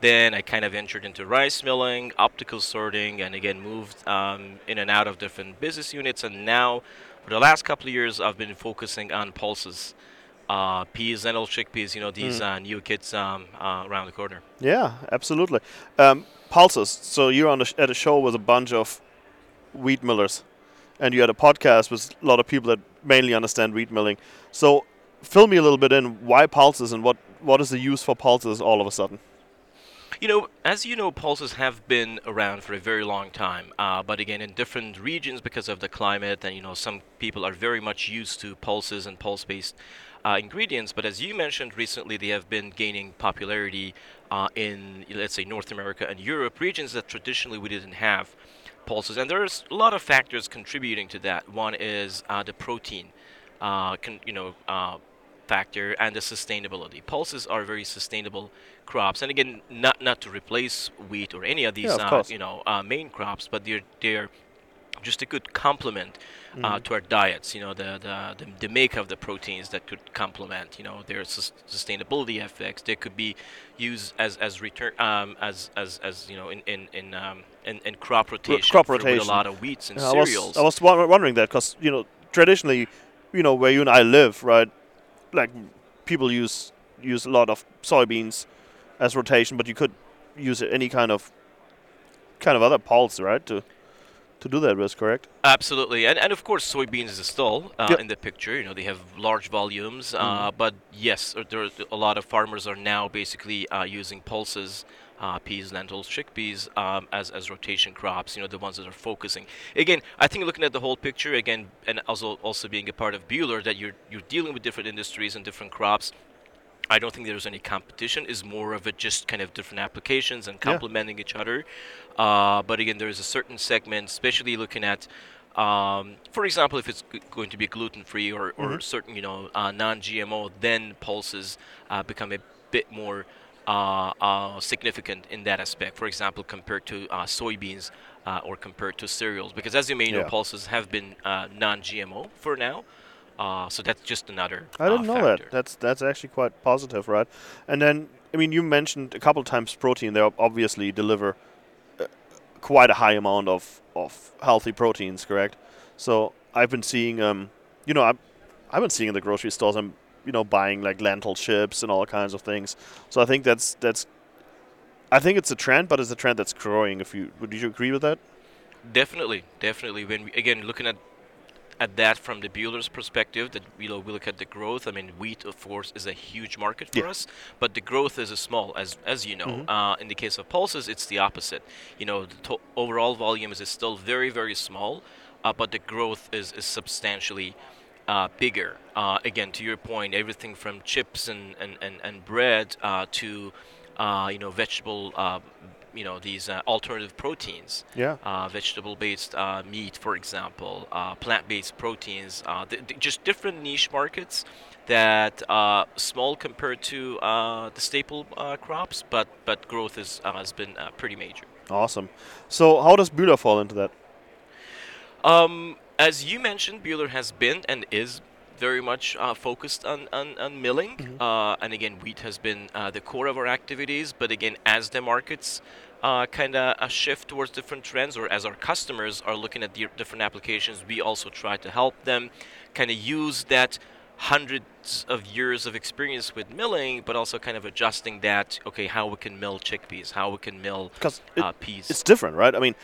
[0.00, 4.78] Then I kind of entered into rice milling, optical sorting, and again moved um, in
[4.78, 6.24] and out of different business units.
[6.24, 6.82] And now,
[7.24, 9.94] for the last couple of years, I've been focusing on pulses,
[10.48, 11.94] uh, peas, and old chickpeas.
[11.94, 14.42] You know these uh, new kits um, uh, around the corner.
[14.60, 15.60] Yeah, absolutely.
[15.98, 16.90] Um, pulses.
[16.90, 19.00] So you're on a sh- at a show with a bunch of
[19.72, 20.44] wheat millers,
[21.00, 24.18] and you had a podcast with a lot of people that mainly understand wheat milling.
[24.52, 24.84] So
[25.22, 28.14] fill me a little bit in why pulses and what what is the use for
[28.14, 29.18] pulses all of a sudden?
[30.24, 34.02] You know, as you know, pulses have been around for a very long time, uh,
[34.02, 37.52] but again, in different regions because of the climate, and you know, some people are
[37.52, 39.76] very much used to pulses and pulse-based
[40.24, 40.94] uh, ingredients.
[40.94, 43.92] But as you mentioned recently, they have been gaining popularity
[44.30, 48.34] uh, in, let's say, North America and Europe, regions that traditionally we didn't have
[48.86, 51.50] pulses, and there's a lot of factors contributing to that.
[51.50, 53.08] One is uh, the protein,
[53.60, 54.54] uh, con- you know.
[54.66, 54.96] Uh,
[55.46, 57.04] factor and the sustainability.
[57.04, 58.50] Pulses are very sustainable
[58.86, 62.32] crops, and again, not not to replace wheat or any of these Yeah, of uh,
[62.32, 64.28] you know uh, main crops, but they're they're
[65.02, 66.18] just a good complement
[66.62, 67.54] uh, to our diets.
[67.54, 70.78] You know, the, the the the make of the proteins that could complement.
[70.78, 72.82] You know, their sus- sustainability effects.
[72.82, 73.34] They could be
[73.76, 77.80] used as as return um, as as as you know in in in um, in,
[77.84, 78.70] in crop rotation.
[78.70, 79.28] crop for- with rotation.
[79.28, 80.56] a lot of wheats and Yeah, I was, cereals.
[80.56, 82.86] I was won- wondering that because you know traditionally,
[83.32, 84.70] you know where you and I live, right?
[85.32, 85.50] Like
[86.04, 88.46] people use use a lot of soybeans
[88.98, 89.92] as rotation, but you could
[90.36, 91.30] use any kind of
[92.40, 93.44] kind of other pulse, right?
[93.46, 93.62] To
[94.40, 95.26] to do that with, correct?
[95.42, 98.00] Absolutely, and and of course soybeans is still uh, Yep.
[98.00, 98.56] in the picture.
[98.56, 102.24] You know they have large volumes, uh, but yes, uh, there are a lot of
[102.24, 104.84] farmers are now basically uh, using pulses,
[105.18, 108.36] uh, peas, lentils, chickpeas um, as as rotation crops.
[108.36, 109.46] You know the ones that are focusing.
[109.76, 113.14] Again, I think looking at the whole picture again, and also also being a part
[113.14, 116.12] of Bühler, that you're you're dealing with different industries and different crops.
[116.90, 118.26] I don't think there's any competition.
[118.26, 120.60] Is more of a just kind of different applications and Yeah.
[120.72, 121.64] complementing each other.
[122.18, 125.08] Uh, but again, there is a certain segment, especially looking at,
[125.56, 129.22] um, for example, if it's g- going to be gluten free or, or certain you
[129.22, 131.58] know uh, non-GMO, then pulses
[131.90, 132.38] uh, become a
[132.70, 133.24] bit more
[133.66, 135.96] uh, uh, significant in that aspect.
[135.96, 137.90] For example, compared to uh, soybeans
[138.26, 142.28] uh, or compared to cereals, because as you may know, pulses have been uh, non-GMO
[142.36, 142.84] for now.
[143.38, 144.68] Uh, so that's just another.
[144.78, 145.50] I didn't uh, know that.
[145.50, 147.26] That's that's actually quite positive, right?
[147.66, 150.12] And then, I mean, you mentioned a couple times protein.
[150.12, 151.36] They obviously deliver
[151.98, 152.06] uh,
[152.60, 155.56] quite a high amount of of healthy proteins, correct?
[155.96, 157.50] So I've been seeing, um,
[157.86, 158.18] you know, I've,
[158.70, 159.76] I've been seeing in the grocery stores.
[159.76, 159.94] I'm,
[160.24, 162.76] you know, buying like lentil chips and all kinds of things.
[163.10, 164.06] So I think that's that's.
[165.10, 167.00] I think it's a trend, but it's a trend that's growing.
[167.00, 168.18] If you would you agree with that?
[168.92, 170.04] Definitely, definitely.
[170.04, 170.96] When we, again looking at
[171.80, 174.86] at that from the Bühler's perspective, that you know we look at the growth.
[174.86, 177.10] I mean, wheat of course is a huge market for Yeah.
[177.10, 177.26] us,
[177.58, 179.64] but the growth is a small, as as you know.
[179.68, 181.62] Uh, in the case of pulses, it's the opposite.
[181.98, 185.02] You know, the to- overall volume is still very very small,
[185.44, 187.54] uh, but the growth is is substantially.
[188.06, 188.76] Uh, bigger.
[188.94, 193.50] Uh, again, to your point, everything from chips and and and, and bread uh, to
[193.96, 195.40] uh, you know vegetable, uh,
[195.94, 198.16] you know these uh, alternative proteins Yeah.
[198.24, 203.90] uh, vegetable-based uh, meat, for example, uh, plant-based proteins, uh, th- th- just different niche
[203.92, 204.44] markets
[204.86, 210.32] that uh, small compared to uh, the staple uh, crops, but but growth is uh,
[210.32, 211.46] has been uh, pretty major.
[211.70, 212.08] Awesome.
[212.48, 213.90] So how does Bühler fall into that?
[215.24, 218.20] Um, as you mentioned, Bühler has been and is
[218.58, 221.16] very much uh, focused on, on, on milling.
[221.20, 224.12] Uh, and again, wheat has been uh, the core of our activities.
[224.12, 225.60] But again, as the markets
[226.02, 229.74] uh, kind of a shift towards different trends, or as our customers are looking at
[229.74, 232.30] the different applications, we also try to help them
[232.74, 233.78] kind of use that
[234.16, 239.06] hundreds of years of experience with milling, but also kind of adjusting that, okay, how
[239.06, 241.90] we can mill chickpeas, how we can mill Because uh, peas.
[241.90, 242.54] it's different, right?
[242.54, 242.74] I mean,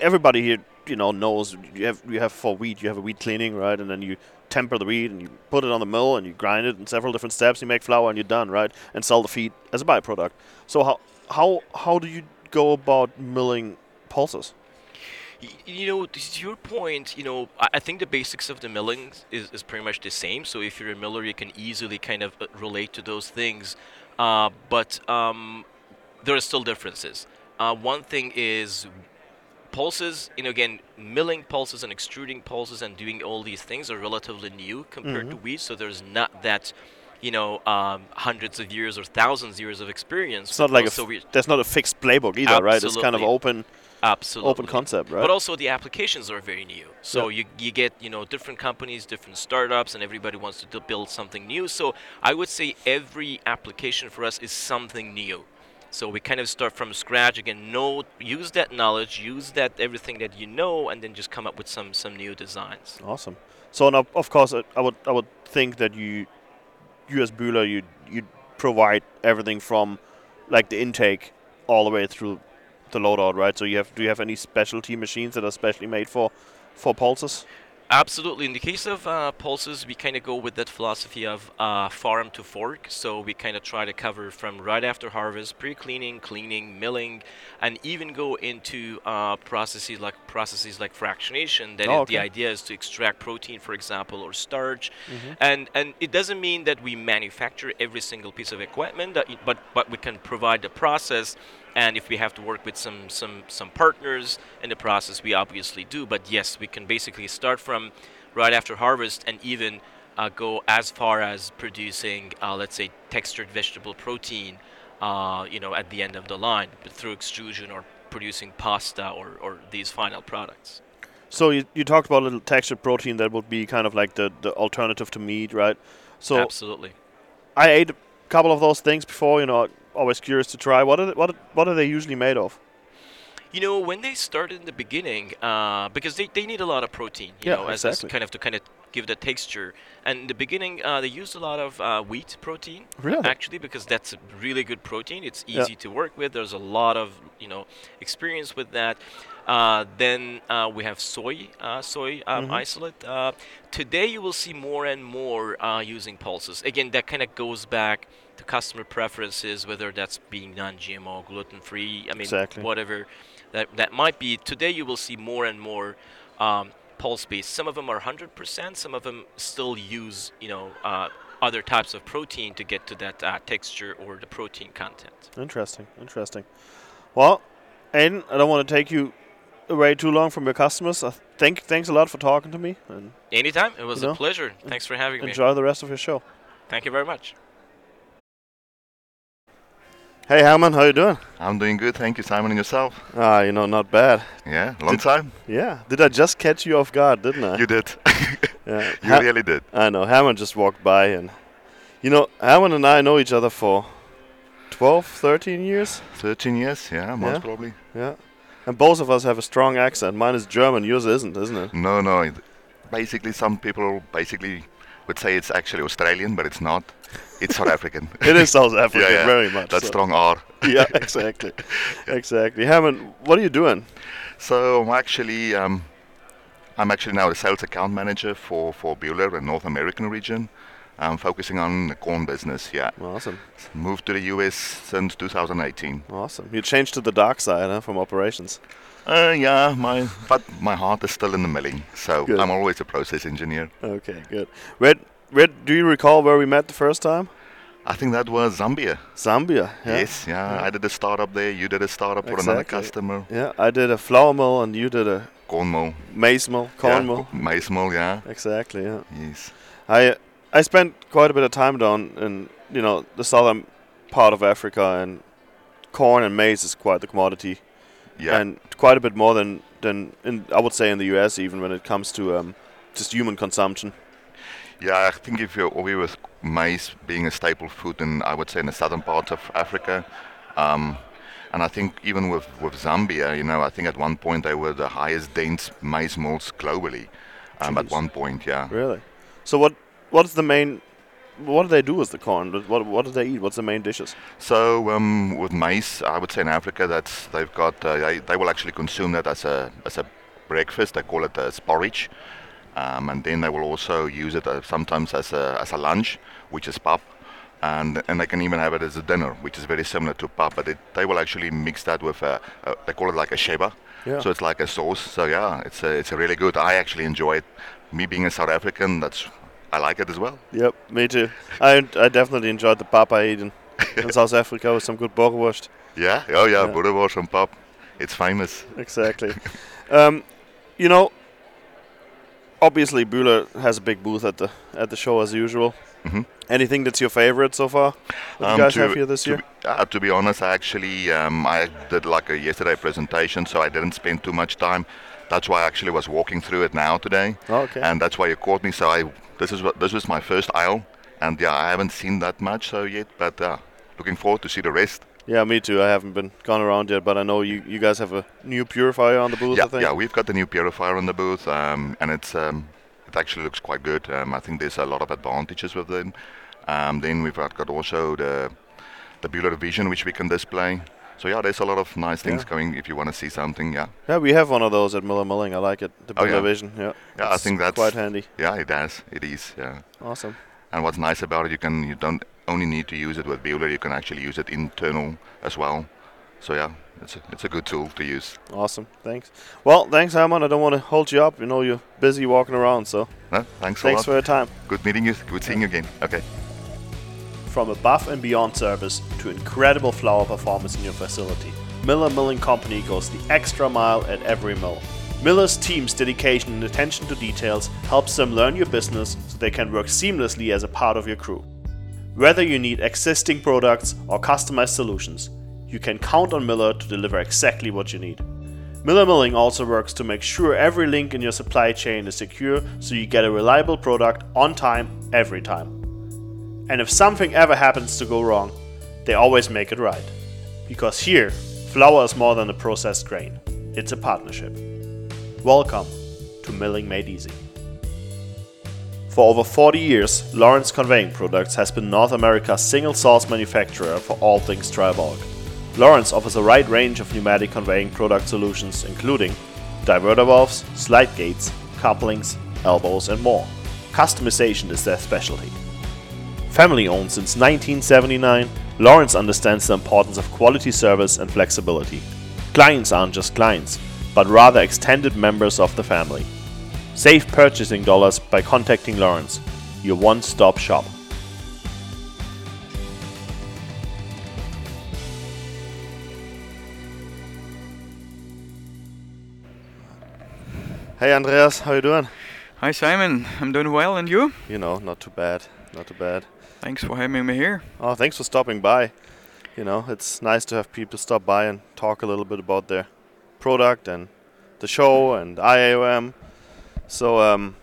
[0.00, 0.58] everybody here,
[0.90, 3.80] you know, knows you have you have for wheat, you have a wheat cleaning, right?
[3.80, 4.16] And then you
[4.50, 6.86] temper the wheat and you put it on the mill and you grind it in
[6.86, 7.62] several different steps.
[7.62, 8.72] You make flour and you're done, right?
[8.92, 10.32] And sell the feed as a byproduct.
[10.66, 11.00] So how
[11.30, 13.76] how how do you go about milling
[14.08, 14.54] pulses?
[15.64, 19.50] You know, to your point, you know, I think the basics of the milling is,
[19.52, 20.44] is pretty much the same.
[20.44, 23.74] So if you're a miller, you can easily kind of uh, relate to those things.
[24.18, 25.64] Uh, but um,
[26.24, 27.26] there are still differences.
[27.58, 28.86] Uh, one thing is
[29.72, 33.98] pulses, you know, again, milling pulses and extruding pulses and doing all these things are
[33.98, 35.60] relatively new compared to wheat.
[35.60, 36.72] So there's not that,
[37.20, 40.50] you know, um, hundreds of years or thousands of years of experience.
[40.50, 42.82] It's not like a So f- there's not a fixed playbook either, right?
[42.82, 43.64] It's kind of open
[44.02, 45.20] absolutely open concept, right?
[45.20, 46.86] but also the applications are very new.
[47.02, 47.38] So Yeah.
[47.38, 51.46] you, you get you know different companies, different startups, and everybody wants to build something
[51.46, 51.68] new.
[51.68, 55.44] So I would say every application for us is something new.
[55.90, 57.72] So we kind of start from scratch again.
[57.72, 61.58] Know use that knowledge, use that everything that you know, and then just come up
[61.58, 62.98] with some some new designs.
[63.04, 63.36] Awesome.
[63.72, 66.26] So now, of course, I would I would think that you,
[67.08, 68.22] you as Bühler, you you
[68.56, 69.98] provide everything from
[70.48, 71.32] like the intake
[71.66, 72.40] all the way through
[72.90, 73.56] the loadout, right?
[73.56, 76.30] So you have do you have any specialty machines that are specially made for
[76.74, 77.46] for pulses?
[77.92, 78.46] Absolutely.
[78.46, 81.88] In the case of uh, pulses, we kind of go with that philosophy of uh,
[81.88, 82.86] farm to fork.
[82.88, 87.24] So we kind of try to cover from right after harvest, pre-cleaning, cleaning, milling,
[87.60, 91.78] and even go into uh, processes like processes like fractionation.
[91.78, 94.92] That Oh, is- the idea is to extract protein, for example, or starch.
[95.40, 99.58] And and it doesn't mean that we manufacture every single piece of equipment, that but
[99.74, 101.34] but we can provide the process
[101.74, 105.34] and if we have to work with some some some partners in the process we
[105.34, 107.92] obviously do but yes we can basically start from
[108.34, 109.80] right after harvest and even
[110.18, 114.58] uh, go as far as producing uh, let's say textured vegetable protein
[115.00, 119.08] uh, you know at the end of the line but through extrusion or producing pasta
[119.08, 120.82] or, or these final products
[121.30, 124.14] So you, you talked about a little textured protein that would be kind of like
[124.16, 125.76] the, the alternative to meat, right?
[126.18, 126.92] So Absolutely.
[127.56, 127.94] I ate a
[128.28, 129.40] couple of those things before.
[129.40, 130.82] You know, always curious to try.
[130.82, 132.58] What are they, what what are they usually made of?
[133.52, 136.84] You know, when they started in the beginning, uh, because they, they need a lot
[136.84, 138.60] of protein, you Yeah, know, as, as kind of to kind of
[138.92, 139.74] give the texture.
[140.04, 143.26] And in the beginning, uh, they used a lot of uh, wheat protein, Really?
[143.28, 145.24] actually, because that's a really good protein.
[145.24, 145.62] It's Yeah.
[145.62, 146.32] easy to work with.
[146.32, 147.66] There's a lot of you know
[148.00, 148.98] experience with that.
[149.48, 152.52] Uh, then uh, we have soy, uh, soy um, Mhm.
[152.52, 153.04] isolate.
[153.04, 153.32] Uh,
[153.72, 156.62] today, you will see more and more uh, using pulses.
[156.62, 158.06] Again, that kind of goes back
[158.50, 162.08] customer preferences, whether that's being non-GMO, gluten-free.
[162.10, 162.62] I mean, Exactly.
[162.64, 163.06] whatever
[163.52, 164.36] that that might be.
[164.52, 165.96] Today, you will see more and more
[166.40, 167.48] um, pulse-based.
[167.48, 168.76] Some of them are 100%.
[168.76, 171.08] Some of them still use you know uh,
[171.40, 175.14] other types of protein to get to that uh, texture or the protein content.
[175.38, 176.44] Interesting, interesting.
[177.14, 177.40] Well,
[177.94, 179.12] Aiden, I don't want to take you
[179.68, 181.04] away too long from your customers.
[181.04, 184.12] I think thanks a lot for talking to me, and Anytime, it was You know,
[184.14, 184.52] a pleasure.
[184.66, 185.28] Thanks for having me.
[185.28, 186.20] enjoy the rest of your show.
[186.68, 187.34] Thank you very much.
[190.30, 191.18] Hey, Herman, how you doing?
[191.40, 192.94] I'm doing good, thank you, Simon, and yourself.
[193.16, 194.22] Ah, you know, not bad.
[194.46, 195.32] Yeah, long Did- time.
[195.48, 195.80] Yeah.
[195.88, 197.56] Did I just catch you off guard, didn't I?
[197.58, 197.92] You did.
[198.64, 198.92] yeah.
[199.02, 199.64] you Ha- really did.
[199.72, 200.04] I know.
[200.06, 201.30] Herman just walked by, and
[202.00, 203.86] you know, Herman and I know each other for
[204.70, 206.00] 12, 13 years.
[206.18, 207.38] 13 years, yeah, most Yeah.
[207.40, 207.72] probably.
[207.92, 208.14] Yeah.
[208.66, 210.16] And both of us have a strong accent.
[210.16, 211.74] Mine is German, yours isn't, isn't it?
[211.74, 212.30] No, no.
[212.92, 214.62] Basically, some people basically
[215.10, 216.84] would say it's actually Australian, but it's not.
[217.40, 218.04] It's South African.
[218.30, 219.26] It is South African, yeah.
[219.26, 219.70] very much.
[219.70, 219.88] That so.
[219.88, 220.36] strong R.
[220.76, 221.52] yeah, exactly.
[222.06, 222.64] exactly.
[222.64, 222.96] Herman,
[223.26, 223.84] what are you doing?
[224.38, 225.82] So I'm actually, um,
[226.78, 230.48] I'm actually now the sales account manager for for Bühler in North American region.
[230.98, 232.70] I'm focusing on the corn business.
[232.72, 233.38] Yeah, Awesome.
[233.74, 234.54] moved to the US
[234.90, 236.02] since 2018.
[236.10, 236.48] Awesome.
[236.52, 238.60] You changed to the dark side huh, from operations.
[239.06, 242.38] Uh, yeah, my but my heart is still in the milling, so Good.
[242.38, 243.70] I'm always a process engineer.
[243.82, 244.48] Okay, good.
[244.78, 244.94] Where,
[245.30, 247.28] where, do you recall where we met the first time?
[247.86, 248.98] I think that was Zambia.
[249.16, 249.70] Zambia.
[249.86, 249.98] Yeah.
[249.98, 250.66] Yes, yeah, Yeah.
[250.66, 251.50] I did a startup there.
[251.50, 253.24] You did a startup for another customer.
[253.30, 255.94] Yeah, I did a flour mill and you did a Corn mill.
[256.14, 257.28] maize mill, corn yeah, mill.
[257.32, 258.20] Maize mill, yeah.
[258.26, 258.82] Exactly.
[258.84, 259.00] Yeah.
[259.18, 259.50] Yes.
[259.88, 260.14] I
[260.52, 263.66] I spent quite a bit of time down in you know the southern
[264.10, 265.22] part of Africa, and
[265.92, 267.58] corn and maize is quite the commodity,
[268.20, 268.38] Yeah.
[268.40, 271.38] and quite a bit more than than in I would say in the U.S.
[271.38, 272.54] even when it comes to um,
[272.94, 273.92] just human consumption.
[274.80, 278.50] yeah, I think if you're over with maize being a staple food in, I would
[278.50, 280.04] say, in the southern part of Africa,
[280.56, 280.96] um,
[281.52, 284.54] and I think even with, with Zambia, you know, I think at one point they
[284.54, 287.08] were the highest dense maize mills globally.
[287.60, 288.68] Um, at one point, yeah.
[288.70, 289.00] Really.
[289.44, 289.74] So what
[290.10, 290.80] what is the main
[291.44, 292.52] what do they do with the corn?
[292.68, 293.40] What what do they eat?
[293.40, 294.14] What's the main dishes?
[294.38, 298.36] So um, with maize, I would say in Africa that's they've got uh, they, they
[298.36, 300.04] will actually consume that as a as a
[300.48, 300.94] breakfast.
[300.94, 302.10] They call it as porridge,
[302.76, 306.18] um, and then they will also use it uh, sometimes as a as a lunch,
[306.50, 307.00] which is pap,
[307.62, 310.28] and and they can even have it as a dinner, which is very similar to
[310.28, 310.54] pap.
[310.56, 313.36] But it, they will actually mix that with a, a they call it like a
[313.36, 313.72] sheba.
[314.06, 314.20] Yeah.
[314.20, 315.00] So it's like a sauce.
[315.00, 316.56] So yeah, it's a, it's a really good.
[316.56, 317.44] I actually enjoy it.
[317.92, 319.28] Me being a South African, that's
[319.72, 320.38] I like it as well.
[320.52, 321.28] Yep, me too.
[321.60, 323.52] I I definitely enjoyed the pap I ate in,
[323.96, 325.68] in South Africa with some good boerewurst.
[325.96, 326.22] Yeah.
[326.28, 327.20] Oh yeah, Yeah.
[327.20, 327.50] and pap.
[327.98, 328.64] It's famous.
[328.76, 329.34] Exactly.
[329.90, 330.22] um,
[330.78, 331.10] you know,
[332.62, 335.74] obviously Bühler has a big booth at the at the show as usual.
[336.04, 336.24] Mhm.
[336.48, 337.92] Anything that's your favorite so far?
[338.38, 339.36] What Um, you guys to- have here this to year?
[339.38, 343.60] Be, uh, to be honest, I actually um, I did like a yesterday presentation, so
[343.62, 344.84] I didn't spend too much time.
[345.28, 347.80] That's why I actually was walking through it now today, Oh, okay.
[347.82, 348.72] and that's why you caught me.
[348.72, 349.04] So I
[349.40, 350.80] this is what this was my first aisle,
[351.20, 353.56] and yeah, I haven't seen that much so yet, but uh,
[353.98, 355.02] looking forward to see the rest.
[355.26, 355.78] yeah, me too.
[355.82, 358.64] I haven't been gone around yet, but I know you, you guys have a new
[358.64, 359.58] purifier on the booth.
[359.58, 359.82] I yeah, think.
[359.82, 362.68] yeah, we've got the new purifier on the booth, um, and it's um,
[363.08, 364.08] it actually looks quite good.
[364.10, 366.06] Um, I think there's a lot of advantages with it.
[366.68, 368.50] Um, then we've got, got also the
[369.22, 370.80] the Bühler Vision, which we can display.
[371.20, 372.48] So yeah, there's a lot of nice things Yeah.
[372.50, 373.74] going if you want to see something.
[373.74, 375.54] Yeah, Yeah, we have one of those at Miller Milling.
[375.54, 375.92] I like it.
[376.06, 376.40] The Oh, yeah.
[376.40, 376.72] Vision.
[376.78, 376.92] Yeah.
[377.18, 378.24] Yeah, I think that's- quite handy.
[378.38, 379.02] yeah, it does.
[379.12, 379.52] It is.
[379.58, 379.82] Yeah.
[380.00, 380.34] Awesome.
[380.72, 383.42] And what's nice about it, you can you don't only need to use it with
[383.42, 385.84] Bühler, you can actually use it internal as well.
[386.40, 386.70] So yeah,
[387.02, 388.38] it's a, it's a good tool to use.
[388.54, 388.86] Awesome.
[389.04, 389.30] Thanks.
[389.64, 390.42] Well, thanks, Herman.
[390.42, 391.38] I don't want to hold you up.
[391.40, 394.48] You know you're busy walking around, so No, thanks a thanks for your time.
[394.68, 395.14] good meeting you.
[395.30, 395.86] Good seeing you again.
[396.02, 396.22] Okay.
[397.50, 401.52] From above and beyond service to incredible flour performance in your facility,
[401.84, 404.80] Miller Milling Company goes the extra mile at every mill.
[405.24, 409.72] Miller's team's dedication and attention to details helps them learn your business so they can
[409.72, 411.44] work seamlessly as a part of your crew.
[412.14, 415.30] Whether you need existing products or customized solutions,
[415.66, 418.20] you can count on Miller to deliver exactly what you need.
[418.84, 422.62] Miller Milling also works to make sure every link in your supply chain is secure
[422.78, 425.79] so you get a reliable product on time every time.
[426.70, 428.52] And if something ever happens to go wrong,
[429.04, 430.04] they always make it right.
[430.68, 431.30] Because here,
[431.72, 433.40] flour is more than a processed grain,
[433.74, 434.56] it's a partnership.
[435.42, 435.88] Welcome
[436.44, 437.32] to Milling Made Easy.
[439.08, 444.16] For over 40 years, Lawrence Conveying Products has been North America's single source manufacturer for
[444.20, 445.18] all things dry bulk.
[445.76, 449.34] Lawrence offers a wide range of pneumatic conveying product solutions, including
[449.86, 453.44] diverter valves, slide gates, couplings, elbows, and more.
[453.90, 455.50] Customization is their specialty.
[456.50, 458.48] Family owned since 1979,
[458.80, 462.02] Lawrence understands the importance of quality service and flexibility.
[462.54, 463.78] Clients aren't just clients,
[464.14, 466.26] but rather extended members of the family.
[466.94, 469.40] Save purchasing dollars by contacting Lawrence,
[469.82, 470.84] your one stop shop.
[480.98, 482.08] Hey Andreas, how you doing?
[482.56, 484.32] Hi Simon, I'm doing well, and you?
[484.48, 486.26] You know, not too bad, not too bad.
[486.60, 487.62] Thanks for having me here.
[487.80, 488.92] Oh, thanks for stopping by.
[489.56, 492.68] You know, it's nice to have people stop by and talk a little bit about
[492.68, 492.86] their
[493.38, 494.08] product and
[494.60, 496.12] the show and IAOM.
[496.86, 497.56] So, um,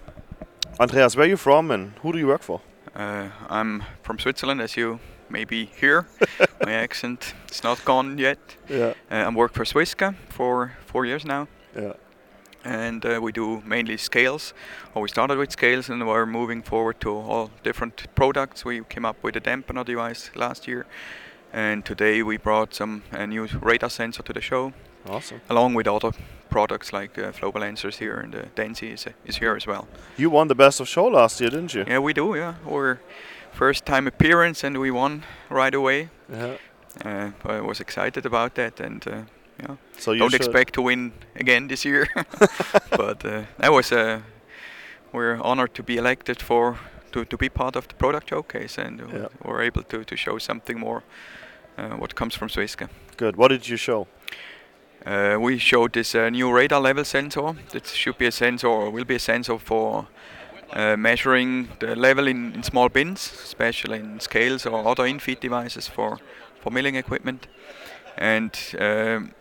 [0.79, 2.61] Andreas, where are you from and who do you work for?
[2.95, 6.07] Uh, I'm from Switzerland, as you maybe hear.
[6.65, 8.39] My accent is not gone yet.
[8.69, 11.93] Yeah, Uh, I'm work for Swisca for four years now, yeah,
[12.67, 14.53] and uh, we do mainly scales.
[14.93, 18.65] Or we started with scales, and we're moving forward to all different products.
[18.65, 20.85] We came up with a dampener device last year,
[21.53, 24.73] and today we brought some a new radar sensor to the show,
[25.09, 25.39] awesome.
[25.49, 26.11] along with other
[26.49, 29.87] products like uh, flow balancers here, and uh, Densi is, is here as well.
[30.17, 31.85] You won the best of show last year, didn't you?
[31.87, 32.35] Yeah, we do.
[32.35, 32.99] Yeah, our
[33.51, 36.09] first time appearance, and we won right away.
[36.29, 36.57] Yeah.
[37.05, 39.21] Uh, I was excited about that, and uh,
[39.59, 42.07] yeah, So you don't expect to win again this year.
[42.91, 44.19] but uh, that was uh,
[45.11, 46.77] we're honored to be elected for
[47.11, 49.27] to, to be part of the product showcase, and uh, Yeah.
[49.43, 51.03] we're able to, to show something more.
[51.77, 52.89] Uh, what comes from Swisca.
[53.17, 53.35] Good.
[53.35, 54.07] What did you show?
[55.05, 57.53] Uh, we showed this uh, new radar level sensor.
[57.71, 60.07] That should be a sensor, or will be a sensor for
[60.73, 65.87] uh, measuring the level in, in small bins, especially in scales or other in-feed devices
[65.87, 66.17] for,
[66.61, 67.47] for milling equipment.
[68.17, 69.33] And um,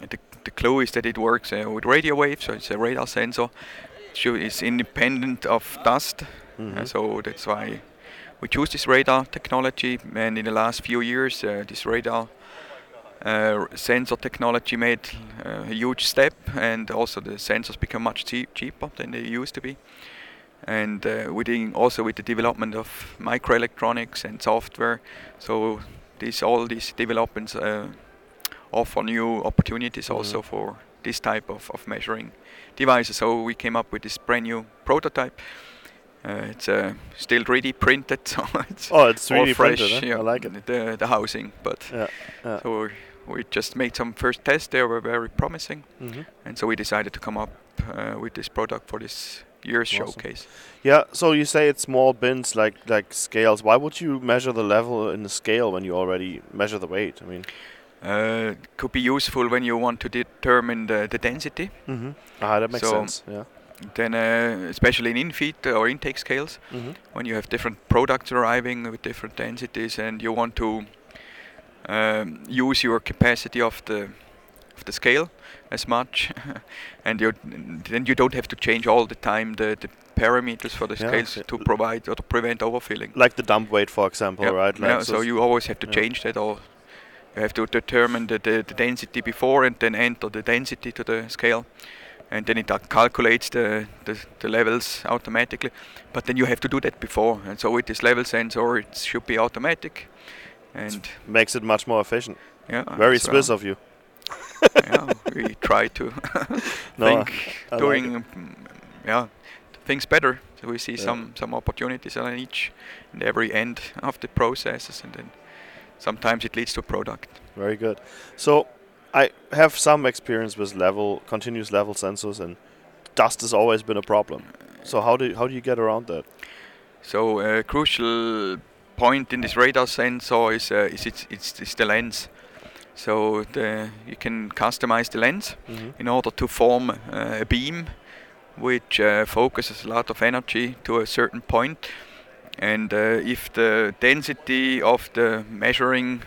[0.00, 3.06] the, the clue is that it works uh, with radio waves, so it's a radar
[3.06, 3.48] sensor.
[4.14, 6.22] It's independent of dust,
[6.58, 7.80] uh, so that's why
[8.40, 9.98] we choose this radar technology.
[10.14, 12.28] And in the last few years, uh, this radar
[13.24, 15.00] uh, sensor technology made
[15.44, 19.54] uh, a huge step, and also the sensors become much cheap, cheaper than they used
[19.54, 19.76] to be.
[20.66, 25.00] And uh, within also with the development of microelectronics and software,
[25.38, 25.80] so
[26.18, 27.88] these all these developments uh,
[28.74, 32.32] offer new opportunities also for this type of, of measuring
[32.76, 33.16] devices.
[33.16, 35.40] So we came up with this brand new prototype.
[36.24, 39.78] Uh, it's uh, still 3D printed, so it's Oh, it's 3D fresh.
[39.78, 40.06] printed, huh?
[40.06, 40.66] yeah, I like it.
[40.66, 42.06] The, the housing, but Yeah.
[42.44, 42.60] yeah.
[42.62, 42.88] so
[43.26, 44.68] we, just made some first tests.
[44.68, 46.24] They were very promising, Mhm.
[46.46, 47.50] and so we decided to come up
[47.92, 50.06] uh, with this product for this year's Awesome.
[50.06, 50.46] showcase.
[50.82, 53.62] Yeah, so you say it's small bins like like scales.
[53.62, 57.20] Why would you measure the level in the scale when you already measure the weight?
[57.22, 57.44] I mean,
[58.04, 61.70] Uh, could be useful when you want to determine the, the density.
[61.88, 62.10] mm-hmm.
[62.42, 63.22] ah, that makes So- sense.
[63.30, 63.44] Yeah.
[63.94, 66.90] Then, uh, especially in in-feed or intake scales, Mm-hmm.
[67.12, 70.84] when you have different products arriving with different densities, and you want to
[71.88, 74.08] um, use your capacity of the
[74.76, 75.28] of the scale
[75.70, 76.30] as much,
[77.04, 77.32] and you
[77.90, 81.08] then you don't have to change all the time the, the parameters for the Yeah,
[81.08, 81.46] scales okay.
[81.46, 83.10] to provide or to prevent overfilling.
[83.16, 84.78] Like the dump weight, for example, Yeah, right?
[84.78, 85.92] Like yeah, so s- you always have to yeah.
[86.00, 86.58] change that all.
[87.36, 91.04] You have to determine the, the, the density before and then enter the density to
[91.04, 91.66] the scale.
[92.30, 95.70] And then it calculates the, the, the levels automatically.
[96.12, 97.40] But then you have to do that before.
[97.46, 100.08] And so with this level sensor, it should be automatic.
[100.74, 102.38] And makes it much more efficient.
[102.68, 103.76] yeah, Very Swiss of you.
[104.76, 106.12] yeah, we try to
[106.98, 108.54] No, think I like doing mm,
[109.06, 109.26] yeah
[109.86, 110.40] things better.
[110.60, 111.04] So we see Yeah.
[111.04, 112.72] some some opportunities on each
[113.12, 115.30] and every end of the processes, and then
[115.98, 117.28] sometimes it leads to a product.
[117.56, 118.00] Very good.
[118.36, 118.66] So
[119.14, 122.56] I have some experience with level, continuous level sensors, and
[123.14, 124.42] dust has always been a problem.
[124.82, 126.24] So how do how do you get around that?
[127.02, 128.56] So a crucial
[128.96, 132.28] point in this radar sensor is uh, is it's, it's it's the lens.
[132.94, 135.90] So the you can customize the lens Mm-hmm.
[136.00, 137.86] in order to form uh, a beam
[138.56, 141.88] which uh, focuses a lot of energy to a certain point.
[142.58, 146.22] And uh, if the density of the measuring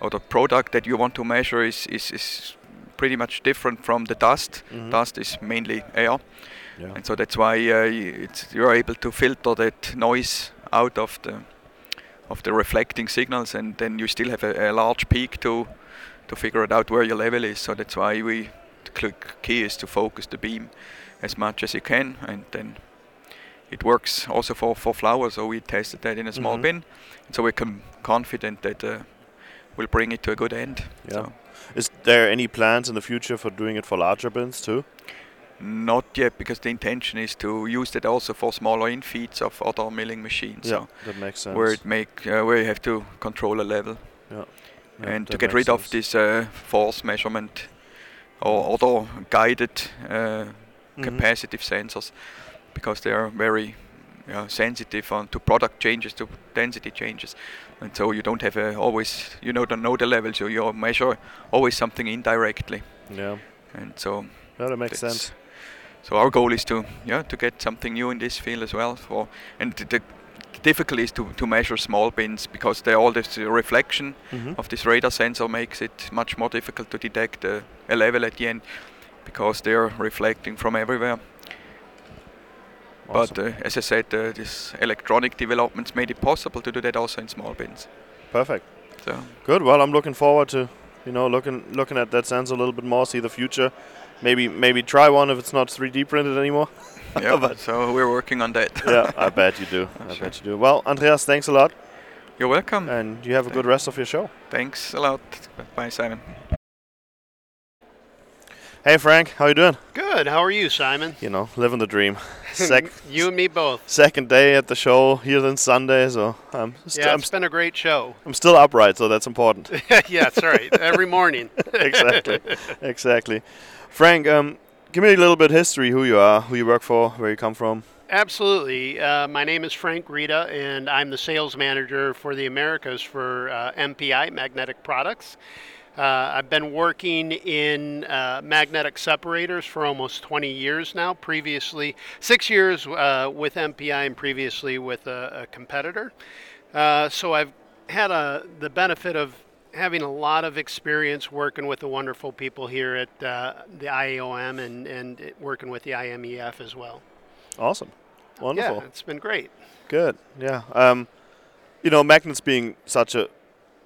[0.00, 2.56] or the product that you want to measure is, is, is
[2.96, 4.62] pretty much different from the dust.
[4.70, 4.90] Mhm.
[4.90, 6.18] Dust is mainly air,
[6.78, 6.92] Yeah.
[6.94, 11.34] and so that's why uh, it's, you're able to filter that noise out of the
[12.30, 15.66] of the reflecting signals, and then you still have a, a large peak to
[16.28, 17.58] to figure it out where your level is.
[17.58, 18.48] So that's why we
[18.84, 19.12] the
[19.42, 20.68] key is to focus the beam
[21.22, 22.76] as much as you can, and then
[23.74, 25.34] it works also for, for flours.
[25.34, 26.62] So we tested that in a small Mhm.
[26.62, 26.84] bin,
[27.32, 28.98] so we're com- confident that uh,
[29.76, 30.84] we'll bring it to a good end.
[31.08, 31.12] Yeah.
[31.14, 31.32] So
[31.76, 34.84] Is there any plans in the future for doing it for larger bins too?
[35.60, 39.90] not yet, because the intention is to use that also for smaller infeeds of other
[39.90, 40.66] milling machines.
[40.66, 41.56] yeah, So that makes sense.
[41.56, 43.96] where it make uh, where you have to control a level.
[44.30, 44.44] Yeah,
[45.02, 47.68] and to get rid of this uh, force measurement
[48.40, 49.70] or other guided
[50.10, 50.44] uh,
[50.96, 51.04] Mhm.
[51.04, 52.12] capacitive sensors
[52.74, 53.74] because they are very
[54.28, 57.36] yeah, sensitive on to product changes to density changes
[57.80, 60.72] and so you don't have a always you know don't know the level so you
[60.72, 61.16] measure
[61.52, 63.36] always something indirectly Yeah,
[63.74, 64.24] and so
[64.58, 65.32] that makes sense.
[66.02, 68.96] so our goal is to yeah to get something new in this field as well
[68.96, 69.28] for
[69.60, 70.00] and the, the
[70.62, 74.54] difficulty is to, to measure small bins because they all this reflection Mhm.
[74.58, 78.36] of this radar sensor makes it much more difficult to detect uh, a level at
[78.36, 78.60] the end
[79.24, 81.18] because they're reflecting from everywhere.
[83.06, 83.46] But Awesome.
[83.46, 87.20] uh, as I said, uh, this electronic developments made it possible to do that also
[87.20, 87.86] in small bins.
[88.32, 88.64] Perfect.
[89.04, 89.62] So Good.
[89.62, 90.68] Well, I'm looking forward to,
[91.06, 93.70] you know, looking looking at that sensor a little bit more, see the future.
[94.22, 96.68] Maybe maybe try one if it's not 3D printed anymore.
[97.22, 98.70] yeah, But- so we're working on that.
[98.86, 99.88] yeah, I bet you do.
[100.08, 100.24] I Sure.
[100.26, 100.56] bet you do.
[100.56, 101.72] Well, Andreas, thanks a lot,
[102.38, 102.88] You're welcome.
[102.88, 104.28] and you have a good rest of your show.
[104.50, 105.20] Thanks a lot.
[105.76, 106.20] Bye, Simon.
[108.84, 109.78] Hey, Frank, how you doing?
[109.94, 110.26] Good.
[110.26, 111.16] How are you, Simon?
[111.18, 112.18] You know, living the dream.
[112.52, 113.80] Sec- you and me both.
[113.88, 117.44] second day at the show here on Sunday, so I'm st- Yeah, I'm, it's been
[117.44, 118.14] a great show.
[118.26, 119.70] I'm still upright, so that's important.
[120.10, 120.70] yeah, that's right.
[120.78, 121.48] Every morning.
[121.72, 122.40] exactly,
[122.82, 123.40] exactly.
[123.88, 124.58] Frank, um,
[124.92, 125.90] give me a little bit history.
[125.90, 127.84] Who you are, who you work for, where you come from.
[128.10, 129.00] Absolutely.
[129.00, 133.48] Uh, my name is Frank Rita, and I'm the sales manager for the Americas for
[133.48, 135.38] uh, MPI Magnetic Products.
[135.96, 141.14] Uh, I've been working in uh, magnetic separators for almost 20 years now.
[141.14, 146.12] Previously, six years uh, with MPI, and previously with a, a competitor.
[146.72, 147.52] Uh, so I've
[147.88, 149.36] had a, the benefit of
[149.72, 154.58] having a lot of experience working with the wonderful people here at uh, the IAOM
[154.58, 157.02] and, and working with the IMEF as well.
[157.56, 157.92] Awesome,
[158.40, 158.76] wonderful.
[158.76, 159.50] Yeah, it's been great.
[159.86, 160.16] Good.
[160.40, 160.62] Yeah.
[160.72, 161.06] Um,
[161.84, 163.28] you know, magnets being such a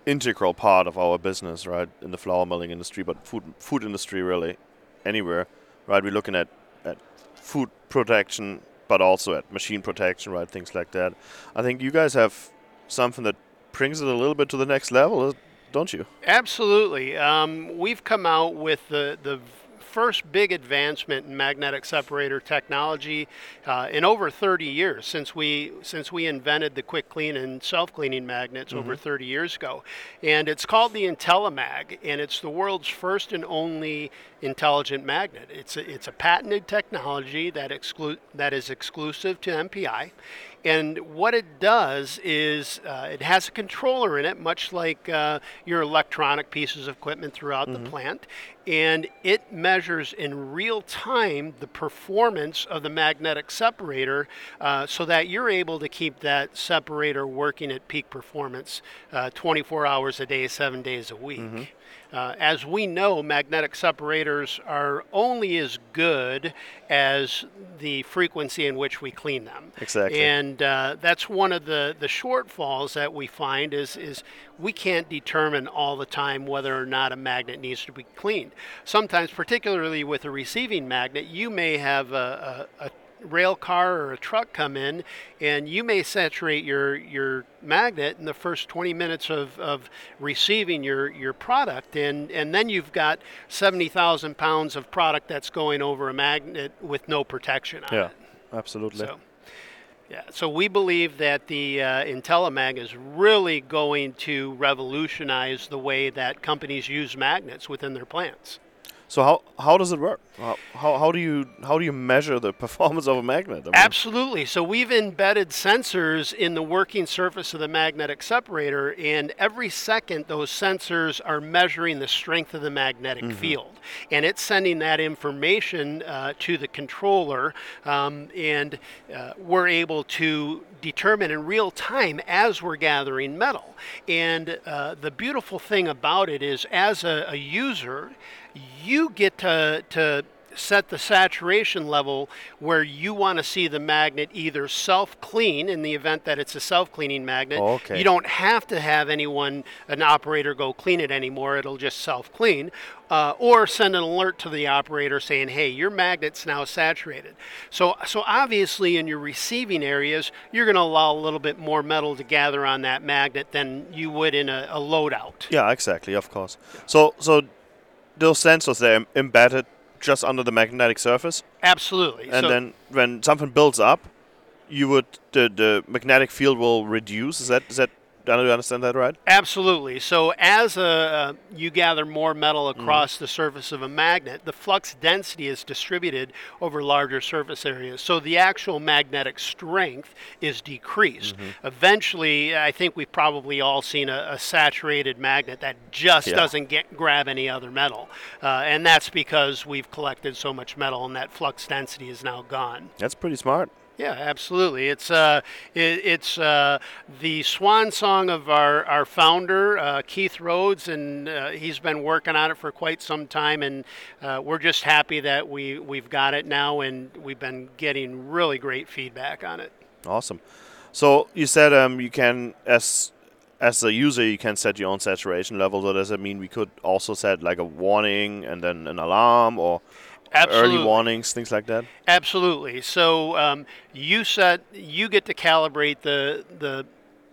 [0.07, 4.22] integral part of our business, right, in the flour milling industry, but food food industry
[4.22, 4.57] really,
[5.05, 5.46] anywhere,
[5.86, 6.03] right?
[6.03, 6.49] We're looking at
[6.84, 6.99] at
[7.34, 10.49] food protection, but also at machine protection, right?
[10.49, 11.14] Things like that.
[11.55, 12.51] I think you guys have
[12.88, 13.36] something that
[13.72, 15.32] brings it a little bit to the next level, uh,
[15.72, 16.07] don't you?
[16.26, 17.16] Absolutely.
[17.16, 19.40] Um, we've come out with the, the
[19.99, 23.26] first big advancement in magnetic separator technology
[23.66, 28.24] uh, in over 30 years since we since we invented the quick clean and self-cleaning
[28.24, 29.82] magnets over 30 years ago.
[30.22, 35.49] And it's called the IntelliMag and it's the world's first and only intelligent magnet.
[35.53, 40.12] It's a, it's a patented technology that exclu- that is exclusive to MPI
[40.64, 45.38] and what it does is uh, it has a controller in it, much like uh,
[45.64, 48.26] your electronic pieces of equipment throughout the plant.
[48.66, 54.28] And it measures in real time the performance of the magnetic separator
[54.61, 58.82] uh, so that you're able to keep that separator working at peak performance
[59.12, 61.74] uh, 24 hours a day, seven days a week.
[62.11, 66.54] Uh, as we know, magnetic separators are only as good
[66.88, 67.44] as
[67.78, 69.72] the frequency in which we clean them.
[69.78, 70.20] Exactly.
[70.20, 74.24] And uh, that's one of the, the shortfalls that we find is, is
[74.59, 78.52] we can't determine all the time whether or not a magnet needs to be cleaned.
[78.86, 82.90] Sometimes, particularly with a receiving magnet, you may have a, a, a
[83.22, 85.02] rail car or a truck come in
[85.40, 89.90] and you may saturate your your magnet in the first 20 minutes of, of
[90.20, 95.82] receiving your your product and and then you've got 70,000 pounds of product that's going
[95.82, 98.12] over a magnet with no protection on Yeah, it
[98.52, 98.98] absolutely.
[99.00, 99.16] so
[100.10, 106.10] yeah so we believe that the uh, IntelliMag is really going to revolutionize the way
[106.10, 108.58] that companies use magnets within their plants
[109.09, 110.20] So how how does it work?
[110.36, 113.61] How, how how do you how do you measure the performance of a magnet?
[113.62, 114.44] I mean, Absolutely.
[114.44, 120.26] So we've embedded sensors in the working surface of the magnetic separator, and every second
[120.28, 123.80] those sensors are measuring the strength of the magnetic field,
[124.11, 127.54] and it's sending that information uh, to the controller,
[127.86, 128.78] um, and
[129.14, 133.74] uh, we're able to determine in real time as we're gathering metal.
[134.06, 138.12] And uh, the beautiful thing about it is, as a, a user,
[138.82, 140.24] you get to, to
[140.59, 142.28] set the saturation level
[142.59, 146.55] where you want to see the magnet either self clean in the event that it's
[146.55, 147.61] a self cleaning magnet.
[147.61, 147.99] Okay.
[147.99, 151.57] You don't have to have anyone, an operator, go clean it anymore.
[151.57, 152.70] It'll just self clean.
[153.11, 157.36] Uh, or send an alert to the operator saying, "Hey, your magnet's now saturated."
[157.70, 161.82] So, so obviously, in your receiving areas, you're going to allow a little bit more
[161.82, 165.49] metal to gather on that magnet than you would in a, a loadout.
[165.49, 166.59] Yeah, exactly, of course.
[166.84, 167.44] So, so
[168.18, 169.66] those sensors they're embedded
[170.00, 172.28] just under the magnetic surface, Absolutely.
[172.30, 174.00] and so, then when something builds up,
[174.68, 177.40] you would the the magnetic field will reduce.
[177.40, 177.90] Is that is that?
[178.36, 179.16] Do I understand that right?
[179.26, 179.98] Absolutely.
[180.00, 182.80] So as a, uh, you gather more metal Mm-hmm.
[182.80, 188.00] across the surface of a magnet, the flux density is distributed over larger surface areas.
[188.00, 191.36] So the actual magnetic strength is decreased.
[191.36, 191.66] Mm-hmm.
[191.66, 196.34] Eventually, I think we've probably all seen a, a saturated magnet that just Yeah.
[196.36, 198.08] doesn't get grab any other metal,
[198.42, 202.42] uh, and that's because we've collected so much metal and that flux density is now
[202.42, 202.90] gone.
[202.98, 203.70] That's pretty smart.
[203.99, 204.88] Yeah, absolutely.
[204.88, 205.40] It's uh,
[205.74, 206.78] it, it's uh,
[207.20, 212.36] the swan song of our our founder uh, Keith Rhodes, and uh, he's been working
[212.36, 213.84] on it for quite some time, and
[214.22, 218.57] uh, we're just happy that we we've got it now, and we've been getting really
[218.57, 219.72] great feedback on it.
[220.07, 220.38] Awesome.
[220.92, 223.11] So you said um, you can as
[223.61, 225.82] as a user you can set your own saturation level.
[225.82, 229.59] So does that mean we could also set like a warning and then an alarm
[229.59, 229.80] or
[230.32, 230.76] Absolutely.
[230.76, 231.84] early warnings, things like that?
[232.06, 232.80] Absolutely.
[232.80, 236.86] So um, you set you get to calibrate the the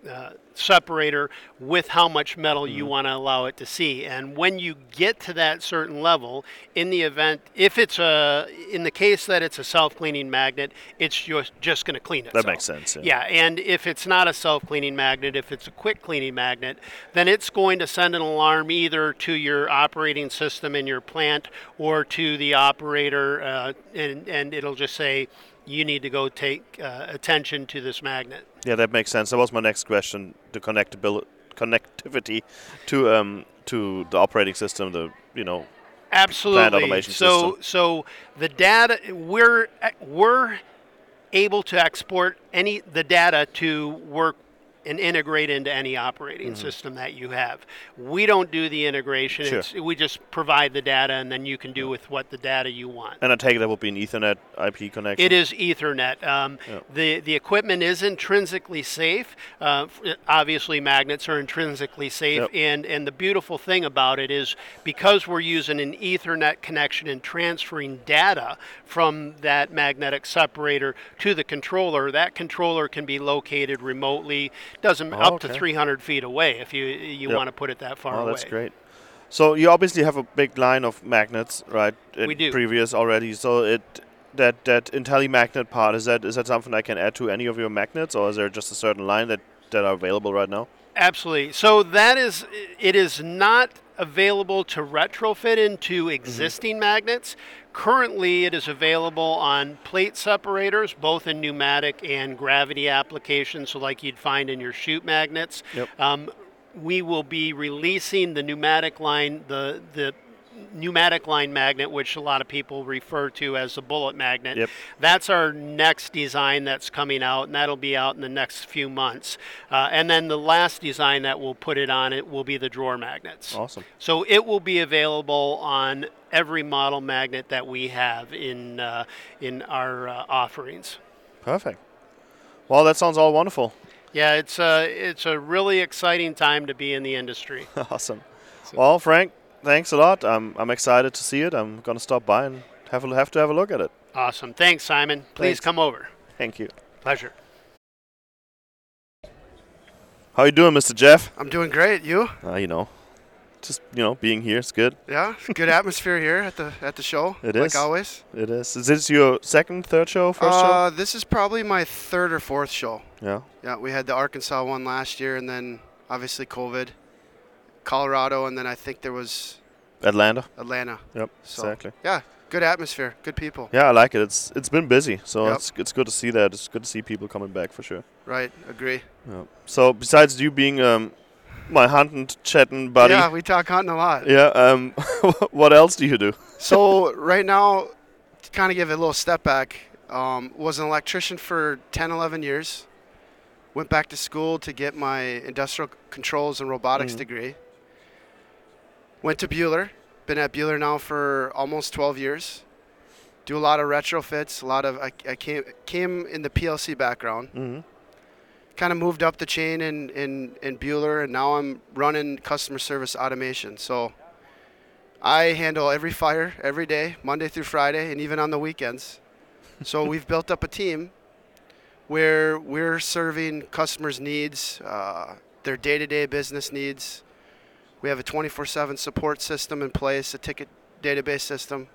[0.09, 1.29] uh, separator
[1.59, 4.05] with how much metal you want to allow it to see.
[4.05, 8.83] And when you get to that certain level, in the event if it's a in
[8.83, 12.45] the case that it's a self-cleaning magnet, it's just just going to clean itself.
[12.45, 12.95] That makes sense.
[12.95, 13.01] Yeah.
[13.03, 16.77] Yeah, and if it's not a self-cleaning magnet, if it's a quick cleaning magnet,
[17.13, 21.49] then it's going to send an alarm either to your operating system in your plant
[21.77, 25.27] or to the operator, uh, and and it'll just say
[25.65, 28.45] you need to go take uh, attention to this magnet.
[28.65, 29.29] Yeah, that makes sense.
[29.31, 32.41] That was my next question: the connectability, connectivity
[32.87, 34.91] to um to the operating system.
[34.91, 35.65] The you know
[36.11, 36.77] Absolutely.
[36.83, 37.63] automation so system.
[37.63, 38.05] so
[38.37, 39.67] the data we're
[40.01, 40.59] we're
[41.33, 44.37] able to export any the data to work
[44.85, 47.65] and integrate into any operating system that you have.
[47.97, 49.45] We don't do the integration.
[49.45, 49.49] Mm-hmm.
[49.49, 49.59] Sure.
[49.59, 52.69] It's, we just provide the data, and then you can do with what the data
[52.69, 53.17] you want.
[53.21, 55.25] and I take it that would be an Ethernet IP connection.
[55.25, 56.23] It is Ethernet.
[56.25, 56.79] Um, Yeah.
[56.93, 59.35] The the equipment is intrinsically safe.
[59.59, 59.87] Uh,
[60.27, 62.49] obviously, magnets are intrinsically safe, Yep.
[62.53, 67.21] and and the beautiful thing about it is because we're using an Ethernet connection and
[67.23, 72.11] transferring data from that magnetic separator to the controller.
[72.11, 74.51] That controller can be located remotely,
[74.81, 77.37] doesn't Oh, up to 300 feet away if you you Yep.
[77.37, 78.31] want to put it that far Oh, away.
[78.31, 78.73] that's great.
[79.29, 81.95] So you obviously have a big line of magnets, right?
[82.15, 82.51] in We do.
[82.51, 83.33] Previous already.
[83.33, 83.81] So it
[84.35, 87.57] that that IntelliMagnet part is that is that something I can add to any of
[87.57, 90.67] your magnets, or is there just a certain line that that are available right now?
[90.95, 91.51] Absolutely.
[91.51, 92.45] So that is,
[92.79, 96.11] it is not available to retrofit into mm-hmm.
[96.11, 97.35] existing magnets.
[97.75, 104.01] Currently, it is available on plate separators, both in pneumatic and gravity applications, so like
[104.01, 105.61] you'd find in your chute magnets.
[105.73, 105.99] Yep.
[105.99, 106.29] Um,
[106.81, 110.13] we will be releasing the pneumatic line, the the
[110.73, 114.57] pneumatic line magnet, which a lot of people refer to as the bullet magnet.
[114.57, 114.69] Yep.
[115.01, 118.89] That's our next design that's coming out, and that'll be out in the next few
[118.89, 119.37] months.
[119.69, 122.69] Uh, and then the last design that we'll put it on it will be the
[122.69, 123.53] drawer magnets.
[123.53, 123.83] Awesome.
[123.99, 126.05] So it will be available on
[126.35, 129.05] every model magnet that we have in uh,
[129.39, 130.97] in our uh, offerings.
[131.41, 131.79] Perfect.
[132.67, 133.73] Well, that sounds all wonderful.
[134.11, 137.67] Yeah, it's a it's a really exciting time to be in the industry.
[137.89, 138.21] awesome.
[138.73, 139.31] Well, Frank,
[139.63, 140.23] thanks a lot.
[140.25, 141.53] I'm I'm excited to see it.
[141.53, 143.91] I'm gonna stop by and have a, have to have a look at it.
[144.13, 144.53] awesome.
[144.53, 145.25] Thanks, Simon.
[145.33, 145.59] Please Thanks.
[145.61, 146.09] come over.
[146.37, 146.67] Thank you.
[147.01, 147.31] Pleasure.
[150.35, 150.93] How you doing, Mr.
[150.93, 151.31] Jeff?
[151.37, 152.03] I'm doing great.
[152.03, 152.27] You?
[152.43, 152.89] Uh, you know,
[153.67, 154.95] just you know, being here is good.
[155.07, 155.35] Yeah.
[155.53, 157.35] Good atmosphere here at the at the show.
[157.43, 157.75] It like is.
[157.75, 158.23] always.
[158.33, 158.75] It is.
[158.75, 162.69] Is this your second, third show, first uh, This is probably my third or fourth
[162.71, 163.01] show.
[163.19, 163.25] show?
[163.25, 163.41] Yeah.
[163.63, 166.89] Yeah, we had the Arkansas one last year, and then obviously COVID,
[167.83, 169.57] Colorado, and then I think there was
[170.01, 170.45] Atlanta.
[170.57, 170.99] Atlanta.
[171.13, 171.29] Yep.
[171.43, 171.91] So, Exactly.
[172.03, 172.21] Yeah.
[172.49, 173.15] Good atmosphere.
[173.23, 173.69] Good people.
[173.73, 174.21] Yeah, I like it.
[174.21, 175.55] It's it's been busy, so Yep.
[175.55, 176.53] it's it's good to see that.
[176.53, 178.03] It's good to see people coming back for sure.
[178.25, 178.51] Right.
[178.69, 179.01] Agree.
[179.27, 179.43] Yeah.
[179.65, 181.11] So besides you being um,
[181.69, 184.27] my hunting, chatting buddy, Yeah, we talk hunting a lot.
[184.27, 184.91] yeah, um,
[185.51, 186.33] what else do you do?
[186.57, 187.87] So right now,
[188.41, 189.77] to kind of give a little step back,
[190.09, 192.85] um, was an electrician for 10, 11 years.
[193.73, 197.17] Went back to school to get my industrial controls and robotics Mhm.
[197.17, 197.55] degree.
[199.21, 199.89] Went to Bühler.
[200.27, 202.63] Been at Bühler now for almost 12 years.
[203.45, 204.63] Do a lot of retrofits.
[204.63, 207.49] A lot of I, I came came in the PLC background.
[207.53, 207.79] hmm
[208.75, 212.77] Kind of moved up the chain in, in in Bühler, and now I'm running customer
[212.77, 213.77] service automation.
[213.77, 214.11] So
[215.21, 219.21] I handle every fire every day, Monday through Friday, and even on the weekends.
[219.83, 221.11] so we've built up a team
[222.07, 227.23] where we're serving customers' needs, uh, their day-to-day business needs.
[228.01, 230.67] We have a 24/7 support system in place, a ticket
[231.01, 231.87] database system,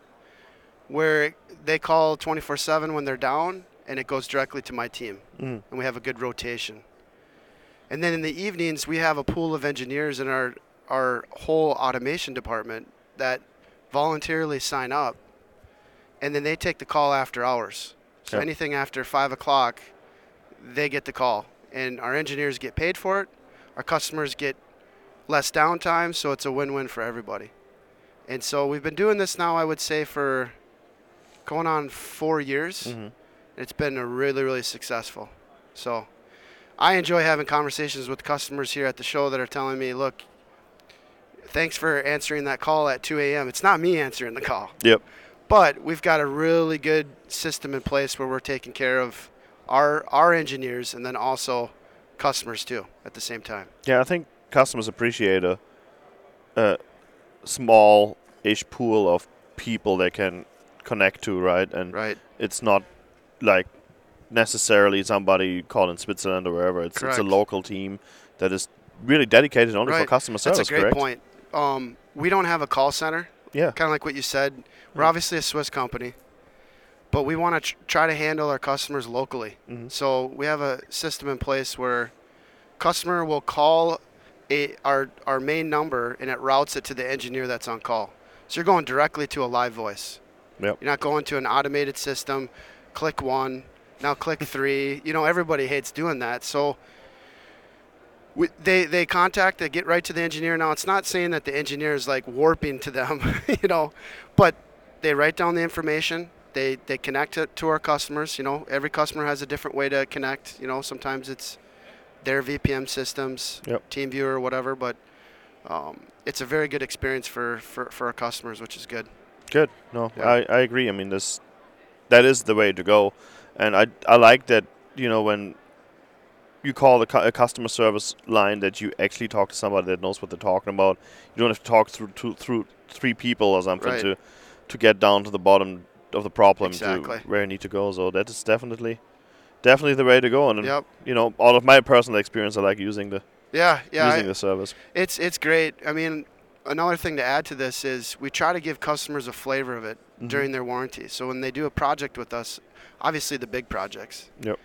[0.88, 5.62] where they call 24/7 when they're down, and it goes directly to my team, Mhm.
[5.68, 6.84] and we have a good rotation.
[7.90, 10.54] And then in the evenings, we have a pool of engineers in our
[10.88, 13.40] our whole automation department that
[13.92, 15.14] voluntarily sign up,
[16.20, 17.94] and then they take the call after hours.
[18.24, 18.42] So Yep.
[18.42, 19.80] anything after five o'clock,
[20.60, 23.28] they get the call, and our engineers get paid for it.
[23.76, 24.56] Our customers get
[25.28, 27.50] less downtime, so it's a win-win for everybody.
[28.28, 30.50] And so we've been doing this now, I would say, for
[31.46, 32.92] going on four years.
[32.92, 33.08] hmm
[33.60, 35.28] It's been a really, really successful.
[35.74, 36.06] So
[36.78, 40.22] I enjoy having conversations with customers here at the show that are telling me, look,
[41.44, 43.48] thanks for answering that call at 2 a.m.
[43.48, 44.70] It's not me answering the call.
[44.82, 45.02] Yep.
[45.48, 49.28] But we've got a really good system in place where we're taking care of
[49.68, 51.70] our our engineers and then also
[52.16, 53.68] customers too at the same time.
[53.84, 55.58] Yeah, I think customers appreciate a,
[56.56, 56.78] a
[57.44, 60.46] small-ish pool of people they can
[60.82, 61.70] connect to, right?
[61.74, 62.16] And Right.
[62.38, 62.84] it's not
[63.42, 63.66] like
[64.30, 66.82] necessarily somebody called in Switzerland or wherever.
[66.82, 67.98] It's it's a local team
[68.38, 68.68] that is
[69.04, 70.58] really dedicated only for customer service.
[70.58, 70.96] That's a great correct?
[70.96, 71.20] point.
[71.52, 73.28] Um, we don't have a call center.
[73.52, 73.72] Yeah.
[73.72, 74.62] Kind of like what you said.
[74.94, 75.08] We're Mm.
[75.08, 76.14] obviously a Swiss company,
[77.10, 79.56] but we want to tr- try to handle our customers locally.
[79.68, 79.90] Mhm.
[79.90, 82.12] So we have a system in place where
[82.78, 84.00] customer will call
[84.50, 88.12] a, our our main number and it routes it to the engineer that's on call.
[88.48, 90.20] So you're going directly to a live voice.
[90.60, 90.78] Yep.
[90.80, 92.48] You're not going to an automated system.
[92.94, 93.64] Click one,
[94.02, 95.00] now click three.
[95.04, 96.44] You know everybody hates doing that.
[96.44, 96.76] So
[98.34, 100.56] we, they they contact, they get right to the engineer.
[100.56, 103.20] Now it's not saying that the engineer is like warping to them,
[103.62, 103.92] you know,
[104.36, 104.54] but
[105.00, 106.30] they write down the information.
[106.52, 108.38] They they connect it to our customers.
[108.38, 110.60] You know, every customer has a different way to connect.
[110.60, 111.58] You know, sometimes it's
[112.24, 113.88] their VPN systems, Yep.
[113.90, 114.74] TeamViewer, or whatever.
[114.74, 114.96] But
[115.66, 119.06] um, it's a very good experience for, for, for our customers, which is good.
[119.50, 119.70] Good.
[119.92, 120.28] No, Yeah.
[120.28, 120.88] I, I agree.
[120.88, 121.40] I mean, this
[122.10, 123.12] that is the way to go,
[123.56, 124.64] and I I like that
[124.96, 125.54] you know when
[126.62, 130.00] you call the cu- a customer service line that you actually talk to somebody that
[130.02, 130.98] knows what they're talking about.
[131.34, 134.02] You don't have to talk through two, through three people or something Right.
[134.02, 134.16] to
[134.68, 137.18] to get down to the bottom of the problem Exactly.
[137.20, 137.92] to where you need to go.
[137.92, 139.00] So that is definitely
[139.62, 140.50] definitely the way to go.
[140.50, 140.84] And Yep.
[141.06, 144.06] you know, out of my personal experience, I like using the Yeah, yeah.
[144.08, 144.74] using I- the service.
[144.94, 145.74] It's it's great.
[145.86, 146.26] I mean,
[146.70, 149.84] another thing to add to this is we try to give customers a flavor of
[149.84, 150.28] it Mhm.
[150.28, 151.08] during their warranty.
[151.08, 152.60] So when they do a project with us,
[153.00, 154.58] obviously the big projects, Yep.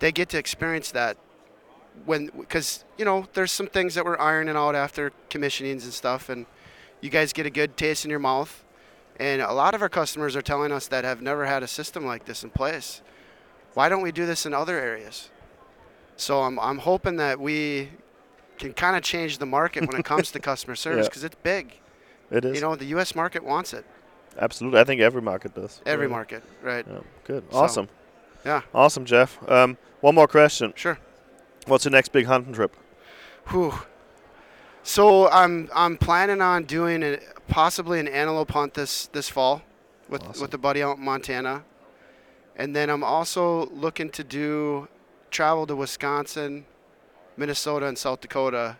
[0.00, 1.16] they get to experience that
[2.04, 6.28] when because you know there's some things that we're ironing out after commissionings and stuff,
[6.28, 6.46] and
[7.00, 8.64] you guys get a good taste in your mouth.
[9.18, 12.04] And a lot of our customers are telling us that have never had a system
[12.06, 13.02] like this in place.
[13.74, 15.30] Why don't we do this in other areas?
[16.16, 17.90] So I'm I'm hoping that we
[18.62, 21.08] can kind of change the market when it comes to customer service Yeah.
[21.10, 21.78] because it's big.
[22.30, 23.14] It is You know, the U.S.
[23.14, 23.84] market wants it.
[24.38, 24.80] absolutely.
[24.80, 25.80] I think every market does.
[25.84, 26.16] Every Really.
[26.16, 26.86] market, right?
[26.88, 27.44] Yeah, good.
[27.50, 27.88] So- Awesome.
[28.44, 28.62] Yeah.
[28.74, 29.38] Awesome, Jeff.
[29.48, 30.72] Um, one more question.
[30.76, 30.98] Sure.
[31.66, 32.76] What's your next big hunting trip?
[33.48, 33.72] Whew.
[34.82, 39.62] So I'm I'm planning on doing a, possibly an antelope hunt this this fall
[40.08, 40.42] with Awesome.
[40.42, 41.62] with a buddy out in Montana,
[42.56, 44.88] and then I'm also looking to do
[45.30, 46.64] travel to Wisconsin,
[47.36, 48.76] Minnesota, and South Dakota,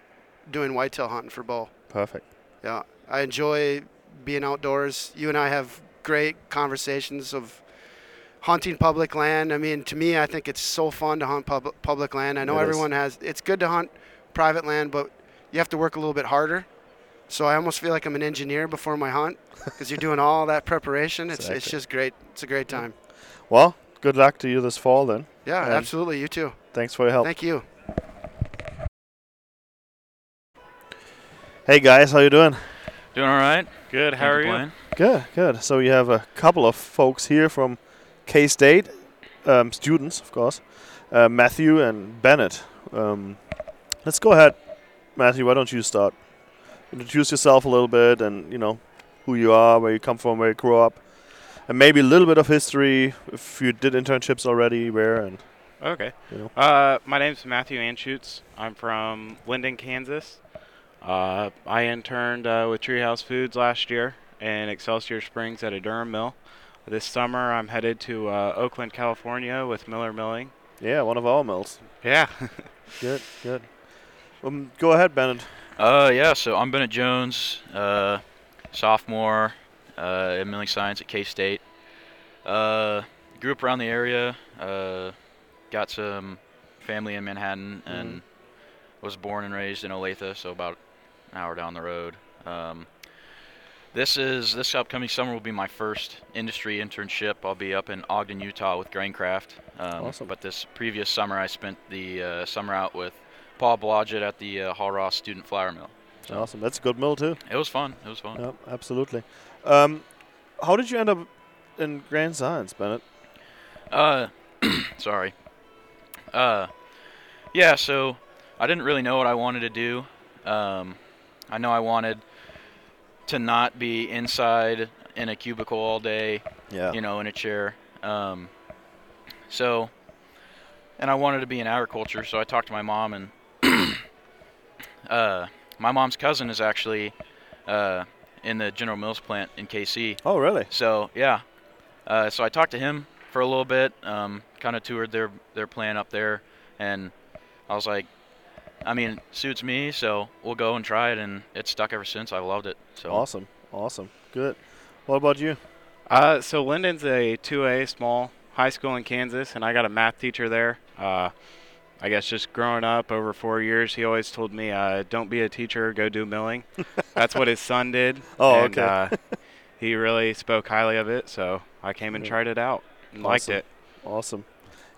[0.51, 1.69] doing whitetail hunting for bow.
[1.89, 2.25] Perfect.
[2.65, 3.83] Yeah, I enjoy
[4.25, 5.13] being outdoors.
[5.17, 7.61] You and I have great conversations of
[8.41, 9.53] hunting public land.
[9.53, 12.39] I mean, to me, I think it's so fun to hunt pub- public land.
[12.39, 12.69] I know It is.
[12.69, 13.19] everyone has.
[13.23, 13.91] It's good to hunt
[14.35, 15.11] private land, but
[15.51, 16.67] you have to work a little bit harder.
[17.29, 20.45] So I almost feel like I'm an engineer before my hunt because you're doing all
[20.47, 21.31] that preparation.
[21.31, 22.13] It's it's just great.
[22.33, 22.93] It's a great time.
[23.49, 25.27] Well, good luck to you this fall then.
[25.47, 26.21] Yeah, And absolutely.
[26.21, 26.53] You too.
[26.75, 27.25] Thanks for your help.
[27.27, 27.63] Thank you.
[31.65, 32.57] Hey guys, how you doing?
[33.15, 33.69] Doing all right.
[33.93, 34.15] Good.
[34.15, 34.47] How Can't are you?
[34.47, 34.73] complain.
[34.97, 35.63] Good, good.
[35.63, 37.79] So you have a couple of folks here from
[38.27, 38.89] K-State,
[39.47, 40.61] um, students, of course,
[41.13, 42.65] uh, Matthew and Bennett.
[42.93, 43.37] Um,
[44.05, 44.57] let's go ahead,
[45.15, 45.47] Matthew.
[45.47, 46.15] Why don't you start?
[46.93, 48.81] Introduce yourself a little bit, and you know
[49.25, 50.99] who you are, where you come from, where you grew up,
[51.69, 53.15] and maybe a little bit of history.
[53.33, 55.39] If you did internships already, where and
[55.81, 56.13] Okay.
[56.31, 56.51] You know.
[56.57, 58.41] Uh, my name's Matthew Anschutz.
[58.59, 60.39] I'm from Lyndon, Kansas.
[61.03, 66.11] Uh, I interned uh, with Treehouse Foods last year in Excelsior Springs at a durum
[66.11, 66.35] mill.
[66.87, 70.51] This summer, I'm headed to uh, Oakland, California with Miller Milling.
[70.81, 71.81] Yeah, one of our mills.
[72.05, 72.29] Yeah.
[73.01, 73.63] Good, good.
[74.45, 75.47] Um, go ahead, Bennett.
[75.79, 78.19] Uh, yeah, so I'm Bennett Jones, uh,
[78.71, 79.55] sophomore
[79.97, 81.63] uh, in milling science at K State.
[82.45, 83.01] Uh,
[83.41, 85.13] grew up around the area, uh,
[85.71, 86.39] got some
[86.81, 88.21] family in Manhattan, and
[89.01, 90.77] was born and raised in Olathe, so about
[91.33, 92.17] an hour down the road.
[92.47, 92.87] Um,
[93.95, 97.35] this is this upcoming summer will be my first industry internship.
[97.45, 99.49] I'll be up in Ogden, Utah, with Graincraft.
[99.79, 100.27] Um, Awesome.
[100.27, 103.13] But this previous summer, I spent the uh, summer out with
[103.59, 105.91] Paul Blodgett at the uh, Hal Ross Student Flour Mill.
[106.27, 106.61] So Awesome.
[106.61, 107.37] That's a good mill too.
[107.51, 107.95] it was fun.
[108.05, 108.41] It was fun.
[108.41, 109.23] Yeah, absolutely.
[109.65, 110.03] Um,
[110.63, 111.19] how did you end up
[111.79, 113.03] in grain science, Bennett?
[113.91, 114.29] Uh,
[114.99, 115.35] sorry.
[116.33, 116.69] Uh,
[117.53, 117.75] yeah.
[117.75, 118.17] So
[118.59, 120.05] I didn't really know what I wanted to do.
[120.51, 120.95] Um,
[121.53, 122.19] I know I wanted
[123.27, 126.93] to not be inside in a cubicle all day, Yeah.
[126.95, 127.75] you know, in a chair.
[128.03, 128.49] Um,
[129.51, 129.91] so,
[130.99, 133.29] and I wanted to be in agriculture, so I talked to my mom, and
[135.11, 135.47] uh,
[135.79, 137.13] my mom's cousin is actually
[137.67, 138.05] uh,
[138.43, 140.21] in the General Mills plant in KC.
[140.25, 140.65] Oh, really?
[140.71, 141.41] So yeah,
[142.07, 145.31] uh, so I talked to him for a little bit, um, kind of toured their
[145.53, 146.41] their plant up there,
[146.79, 147.11] and
[147.69, 148.07] I was like,
[148.85, 152.33] I mean, suits me, so we'll go and try it, and it's stuck ever since.
[152.33, 152.77] I loved it.
[152.95, 153.49] So Awesome.
[153.73, 154.11] Awesome.
[154.33, 154.57] Good.
[155.07, 155.57] What about you?
[156.11, 160.19] Uh, so Lyndon's a 2A small high school in Kansas, and I got a math
[160.19, 160.79] teacher there.
[160.99, 161.31] Uh,
[162.01, 165.41] I guess just growing up over four years, he always told me, uh, "Don't be
[165.41, 166.65] a teacher, go do milling."
[167.15, 168.21] That's what his son did.
[168.39, 168.85] Oh, and, okay.
[169.15, 169.17] Uh,
[169.79, 172.29] he really spoke highly of it, so I came and Yeah.
[172.29, 173.65] tried it out and liked it.
[174.05, 174.45] Awesome.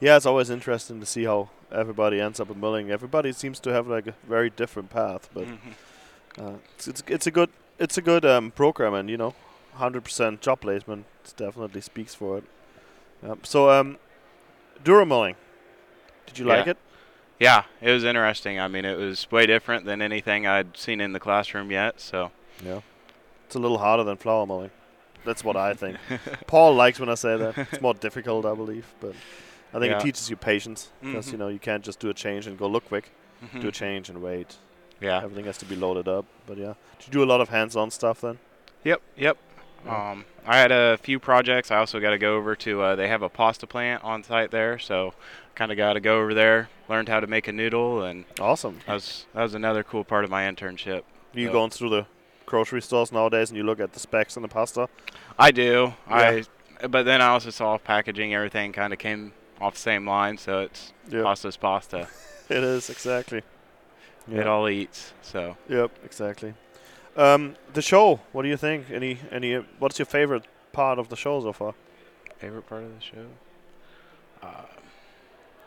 [0.01, 2.91] Yeah, it's always interesting to see how everybody ends up in milling.
[2.91, 5.59] Everybody seems to have like a very different path, but Mhm.
[6.39, 9.35] uh, it's, it's it's a good it's a good um, program, and you know,
[9.75, 12.45] hundred percent job placement definitely speaks for it.
[13.27, 13.47] Yep.
[13.47, 13.99] So, um,
[14.85, 15.37] Durum milling,
[16.27, 16.77] did you like it?
[17.41, 18.61] Yeah, it was interesting.
[18.61, 22.01] I mean, it was way different than anything I'd seen in the classroom yet.
[22.01, 22.31] So
[22.65, 22.81] Yeah.
[23.47, 24.71] It's a little harder than flour milling.
[25.25, 25.97] That's what I think.
[26.47, 27.59] Paul likes when I say that.
[27.59, 29.15] It's more difficult, I believe, but
[29.75, 29.99] I think Yeah.
[29.99, 31.33] it teaches you patience because Mhm.
[31.33, 33.11] you know you can't just do a change and go look quick.
[33.61, 34.57] Do a change and wait.
[35.01, 35.19] yeah.
[35.23, 36.25] Everything has to be loaded up.
[36.47, 38.39] But yeah, did you do a lot of hands-on stuff then?
[38.85, 39.37] Yep, yep.
[39.85, 40.11] Yeah.
[40.13, 41.71] Um, I had a few projects.
[41.71, 42.81] I also got to go over to.
[42.81, 45.13] Uh, they have a pasta plant on site there, so
[45.55, 48.81] kind of got to go over there, learned how to make a noodle, and Awesome.
[48.87, 51.03] that was that was another cool part of my internship.
[51.35, 51.53] You Yeah.
[51.53, 52.07] going through the
[52.47, 54.89] grocery stores nowadays and you look at the specs on the pasta?
[55.39, 55.95] I do.
[56.09, 56.41] Yeah.
[56.83, 58.33] I, but then I also saw packaging.
[58.35, 62.09] Everything kind of came off the same line, so it's Yeah, pasta's pasta.
[62.49, 63.43] it is exactly.
[64.31, 65.13] It all eats.
[65.23, 66.55] So Yep, exactly.
[67.17, 68.21] Um, the show.
[68.33, 68.91] What do you think?
[68.91, 69.55] Any any?
[69.55, 71.75] uh, What's your favorite part of the show so far?
[72.39, 73.27] favorite part of the show.
[74.43, 74.65] Uh,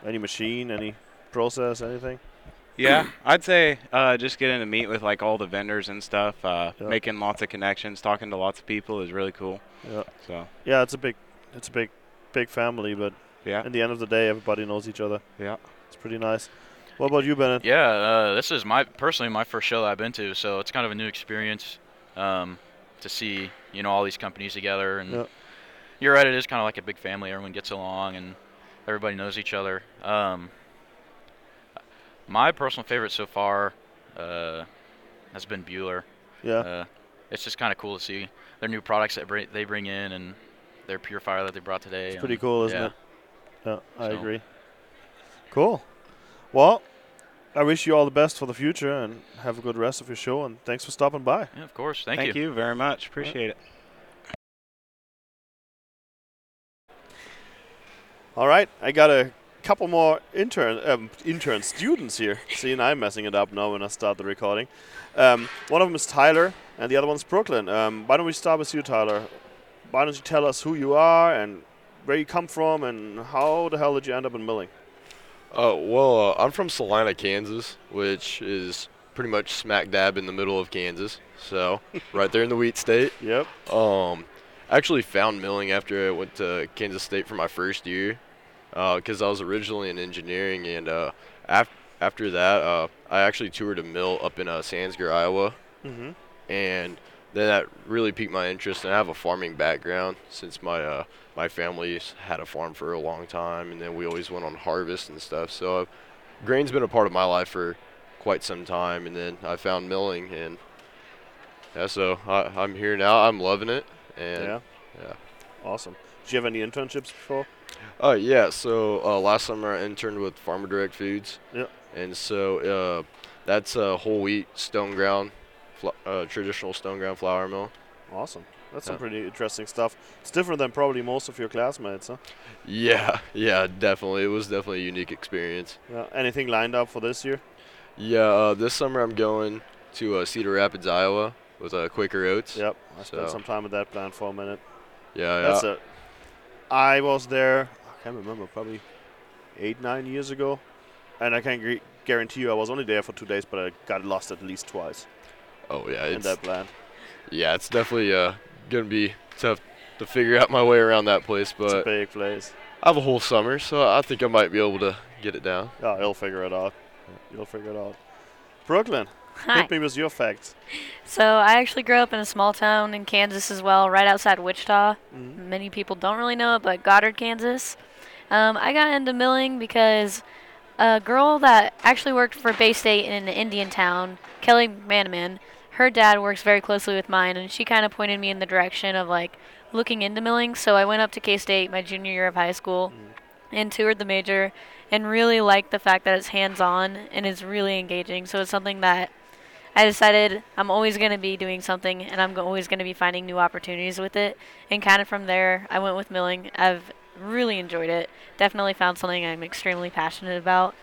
[0.05, 0.69] Any machine?
[0.71, 0.95] Any
[1.31, 1.81] process?
[1.81, 2.19] Anything?
[2.75, 6.43] Yeah, I'd say uh, just getting to meet with like all the vendors and stuff,
[6.45, 6.87] uh, Yeah.
[6.89, 9.59] making lots of connections, talking to lots of people is really cool.
[9.89, 10.03] Yeah.
[10.27, 11.15] So Yeah, it's a big,
[11.55, 11.89] it's a big,
[12.33, 13.13] big family, but
[13.47, 15.21] yeah, at the end of the day, everybody knows each other.
[15.39, 15.55] yeah.
[15.87, 16.49] It's pretty nice.
[16.97, 17.63] What about you, Bennett?
[17.63, 20.71] Yeah, uh, this is my personally my first show that I've been to, so it's
[20.71, 21.77] kind of a new experience
[22.15, 22.59] um,
[23.01, 24.99] to see you know all these companies together.
[24.99, 25.25] And Yeah.
[25.99, 27.31] you're right, it is kind of like a big family.
[27.31, 28.35] Everyone gets along and
[28.87, 29.83] everybody knows each other.
[30.03, 30.49] Um,
[32.27, 33.73] my personal favorite so far
[34.17, 34.65] uh,
[35.33, 36.03] has been Bühler.
[36.43, 36.53] Yeah.
[36.59, 36.85] Uh,
[37.31, 38.27] it's just kind of cool to see
[38.59, 40.33] their new products that bring, they bring in and
[40.87, 42.09] their purifier that they brought today.
[42.09, 42.87] It's pretty cool, isn't yeah.
[42.87, 42.93] it?
[43.67, 44.41] Yeah, I So- agree.
[45.51, 45.83] Cool.
[46.53, 46.81] Well,
[47.53, 50.07] I wish you all the best for the future and have a good rest of
[50.07, 50.45] your show.
[50.45, 51.49] And thanks for stopping by.
[51.53, 52.05] Yeah, of course.
[52.05, 53.07] Thank, Thank you very much.
[53.07, 53.57] Appreciate it.
[58.37, 62.39] All right, I got a couple more intern um, intern students here.
[62.55, 64.69] See, and I'm messing it up now when I start the recording.
[65.17, 67.67] Um, one of them is Tyler, and the other one's Brooklyn.
[67.67, 69.27] Um, why don't we start with you, Tyler?
[69.91, 71.63] Why don't you tell us who you are and
[72.07, 74.69] where you come from and how the hell did you end up in milling?
[75.53, 80.31] Oh, well, uh, I'm from Salina, Kansas, which is pretty much smack dab in the
[80.31, 81.19] middle of Kansas.
[81.37, 81.81] So,
[82.13, 83.11] right there in the wheat state.
[83.21, 83.45] Yep.
[83.73, 84.23] Um,
[84.69, 88.19] I actually found milling after I went to Kansas State for my first year,
[88.71, 91.11] because I was originally in engineering, and uh,
[91.49, 95.53] af- after that, uh, I actually toured a mill up in uh, Sandsger, Iowa,
[95.85, 96.51] Mm-hmm.
[96.51, 96.97] and
[97.33, 98.83] that really piqued my interest.
[98.85, 101.03] And I have a farming background since my uh,
[101.35, 104.55] my family's had a farm for a long time, and then we always went on
[104.55, 105.51] harvest and stuff.
[105.51, 105.85] So uh,
[106.45, 107.77] grain's been a part of my life for
[108.19, 110.57] quite some time, and then I found milling, and
[111.75, 113.27] yeah, so I, I'm here now.
[113.27, 113.85] I'm loving it,
[114.17, 114.59] and Yeah.
[115.01, 115.13] yeah.
[115.63, 115.95] Awesome.
[116.25, 117.47] Did you have any internships before?
[117.99, 121.39] Oh yeah, so uh, last summer I interned with Farmer Direct Foods.
[121.53, 121.69] Yep.
[121.95, 123.03] And so uh,
[123.45, 125.31] that's a whole wheat stone ground,
[125.79, 127.71] fl- uh, traditional stone ground flour mill.
[128.13, 128.45] Awesome.
[128.73, 129.95] That's some pretty interesting stuff.
[130.21, 132.17] It's different than probably most of your classmates, huh?
[132.65, 134.23] Yeah, yeah, definitely.
[134.23, 135.77] It was definitely a unique experience.
[135.91, 136.05] Yeah.
[136.13, 137.39] Anything lined up for this year?
[137.95, 139.61] Yeah, uh, this summer I'm going
[139.95, 142.57] to uh, Cedar Rapids, Iowa, with uh, Quaker Oats.
[142.57, 142.75] Yep.
[142.99, 144.59] I spent some time at that plant for a minute.
[145.15, 145.71] Yeah, That's yeah.
[145.73, 145.81] it.
[146.69, 147.69] I was there.
[147.87, 148.47] I can't remember.
[148.47, 148.81] Probably
[149.57, 150.59] eight, nine years ago,
[151.21, 153.71] and I can gu- guarantee you, I was only there for two days, but I
[153.87, 155.07] got lost at least twice
[155.69, 156.67] Oh yeah, in it's that plant.
[157.31, 158.33] yeah, it's definitely uh,
[158.69, 159.59] gonna be tough
[159.99, 162.53] to figure out my way around that place, but It's a but big place.
[162.83, 165.43] I have a whole summer, so I think I might be able to get it
[165.43, 165.71] down.
[165.81, 166.73] Yeah, you'll figure it out.
[167.33, 167.95] You'll figure it out.
[168.67, 169.07] Brooklyn,
[169.45, 169.61] Hi.
[169.61, 170.53] hit me with your facts.
[171.05, 174.39] So I actually grew up in a small town in Kansas as well, right outside
[174.39, 174.95] Wichita.
[175.15, 175.37] Mhm.
[175.47, 177.75] Many people don't really know it, but Goddard, Kansas.
[178.29, 180.21] Um, I got into milling because
[180.77, 185.39] a girl that actually worked for Bay State in an Indian town, Kelly Manaman,
[185.77, 188.47] her dad works very closely with mine, and she kind of pointed me in the
[188.47, 189.37] direction of like
[189.71, 190.55] looking into milling.
[190.55, 193.13] So I went up to K State my junior year of high school mm.
[193.51, 194.51] and toured the major,
[194.91, 198.25] and really liked the fact that it's hands-on and is really engaging.
[198.25, 199.11] So it's something that
[199.75, 202.93] I decided I'm always going to be doing something and I'm always going to be
[202.93, 204.35] finding new opportunities with it.
[204.71, 206.49] And kind of from there, I went with milling.
[206.55, 208.09] I've really enjoyed it.
[208.37, 210.73] Definitely found something I'm extremely passionate about.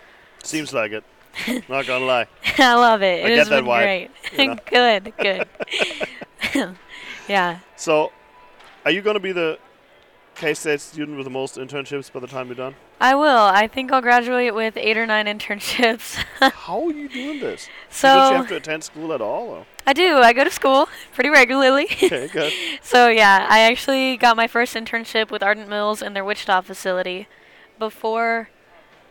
[0.44, 1.02] Seems like it.
[1.68, 2.26] Not gonna lie.
[2.58, 3.24] I love it.
[3.24, 4.10] I It get that vibe, great.
[4.38, 4.56] you know?
[4.66, 5.12] good,
[6.52, 6.76] good.
[7.28, 7.58] yeah.
[7.76, 8.12] So,
[8.84, 9.58] are you gonna be the
[10.34, 12.74] K-State student with the most internships by the time you're done?
[13.00, 13.26] I will.
[13.26, 16.16] I think I'll graduate with eight or nine internships.
[16.40, 17.68] How are you doing this?
[17.90, 19.48] So Don't you have to attend school at all?
[19.50, 19.66] Or?
[19.86, 20.18] I do.
[20.18, 21.84] I go to school pretty regularly.
[22.02, 22.52] Okay, good.
[22.82, 27.28] so yeah, I actually got my first internship with Ardent Mills in their Wichita facility.
[27.78, 28.48] Before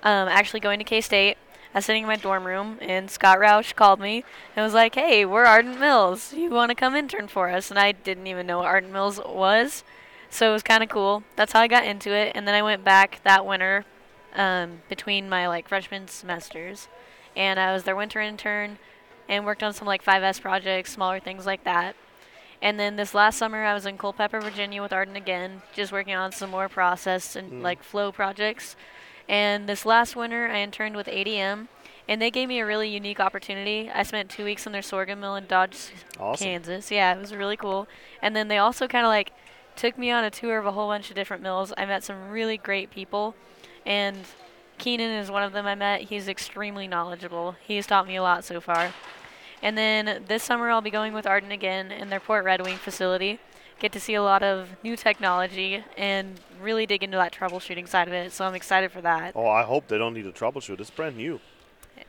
[0.04, 1.38] um, actually going to K State,
[1.74, 4.24] I was sitting in my dorm room, and Scott Roush called me
[4.56, 6.34] and was like, "Hey, we're Ardent Mills.
[6.34, 9.20] You want to come intern for us?" And I didn't even know what Ardent Mills
[9.26, 9.84] was,
[10.30, 11.24] so it was kind of cool.
[11.36, 13.86] That's how I got into it, and then I went back that winter
[14.36, 16.88] um, between my like freshman semesters,
[17.36, 18.78] and I was their winter intern
[19.30, 21.96] and worked on some like 5S projects, smaller things like that.
[22.62, 26.14] And then this last summer, I was in Culpeper, Virginia with Ardent again, just working
[26.16, 27.62] on some more process and Mm.
[27.62, 28.76] like flow projects.
[29.28, 31.68] And this last winter, I interned with ADM,
[32.08, 33.90] and they gave me a really unique opportunity.
[33.94, 36.46] I spent two weeks in their sorghum mill in Dodge, Awesome.
[36.46, 36.92] Kansas.
[36.92, 37.88] Yeah, it was really cool.
[38.22, 39.32] And then they also kind of like
[39.76, 41.74] took me on a tour of a whole bunch of different mills.
[41.78, 43.36] I met some really great people,
[43.86, 44.18] and
[44.78, 46.02] Keenan is one of them I met.
[46.02, 47.56] He's extremely knowledgeable.
[47.62, 48.94] He's taught me a lot so far.
[49.62, 52.76] And then this summer I'll be going with Ardent again in their Port Red Wing
[52.76, 53.40] facility.
[53.84, 58.08] Get to see a lot of new technology and really dig into that troubleshooting side
[58.08, 58.32] of it.
[58.32, 59.34] So I'm excited for that.
[59.36, 60.80] Oh, I hope they don't need to troubleshoot.
[60.80, 61.42] It's brand new.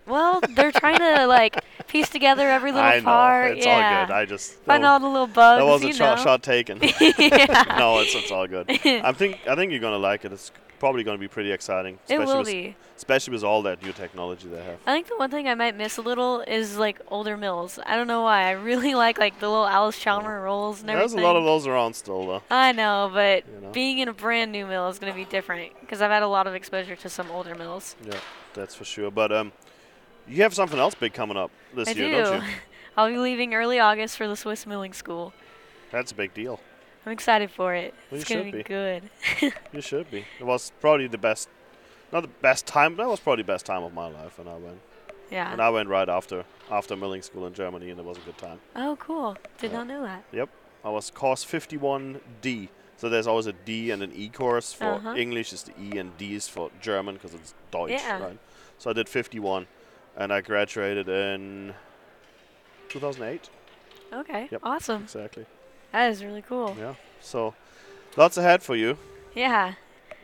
[0.06, 3.04] Well, they're trying to like piece together every little I know.
[3.06, 3.56] part.
[3.56, 3.98] It's yeah.
[4.02, 4.12] all good.
[4.12, 5.58] I just find all the little bugs.
[5.58, 6.22] That was a you shot, know.
[6.24, 6.78] shot taken.
[7.76, 8.70] No, it's it's all good.
[8.70, 10.32] I think I think you're gonna like it.
[10.32, 10.52] It's
[10.84, 11.94] probably gonna be pretty exciting.
[12.08, 12.76] It especially will with, be.
[12.94, 14.78] Especially with all that new technology they have.
[14.86, 17.78] I think the one thing I might miss a little is like older mills.
[17.86, 18.48] I don't know why.
[18.48, 21.16] I really like like the little Allis-Chalmer rolls and There's everything.
[21.16, 22.42] There's a lot of those around still, though.
[22.50, 23.70] I know, but You know?
[23.72, 26.28] being in a brand new mill is going to be different because I've had a
[26.28, 27.96] lot of exposure to some older mills.
[28.04, 28.20] Yeah,
[28.52, 29.10] that's for sure.
[29.10, 29.52] But um,
[30.28, 32.24] you have something else big coming up this I year, do.
[32.24, 32.48] don't you?
[32.98, 35.32] I'll be leaving early August for the Swiss Milling School.
[35.90, 36.60] That's a big deal.
[37.06, 37.94] I'm excited for it.
[38.10, 39.50] Well, it's you going to should be be.
[39.50, 39.54] good.
[39.72, 40.24] You should be.
[40.40, 41.48] It was probably the best,
[42.12, 42.96] not the best time.
[42.96, 44.80] That was probably the best time of my life when I went.
[45.30, 45.52] Yeah.
[45.52, 48.38] And I went right after after milling school in Germany, and it was a good
[48.38, 48.60] time.
[48.76, 49.36] oh, cool.
[49.58, 49.78] Did Yeah.
[49.78, 50.24] not know that.
[50.32, 50.48] Yep.
[50.84, 52.68] I was course 51D.
[52.96, 54.72] So there's always a D and an E course.
[54.72, 55.14] For Uh-huh.
[55.16, 58.22] English is the E and D is for German because it's Deutsch, Yeah.
[58.22, 58.38] right?
[58.78, 59.66] So I did 51,
[60.16, 61.74] and I graduated in
[62.88, 63.50] 2008.
[64.12, 64.48] Okay.
[64.50, 64.60] Yep.
[64.62, 65.02] Awesome.
[65.02, 65.46] Exactly.
[65.94, 66.74] That is really cool.
[66.76, 66.94] Yeah.
[67.20, 67.54] So
[68.16, 68.98] lots ahead for you.
[69.32, 69.74] Yeah.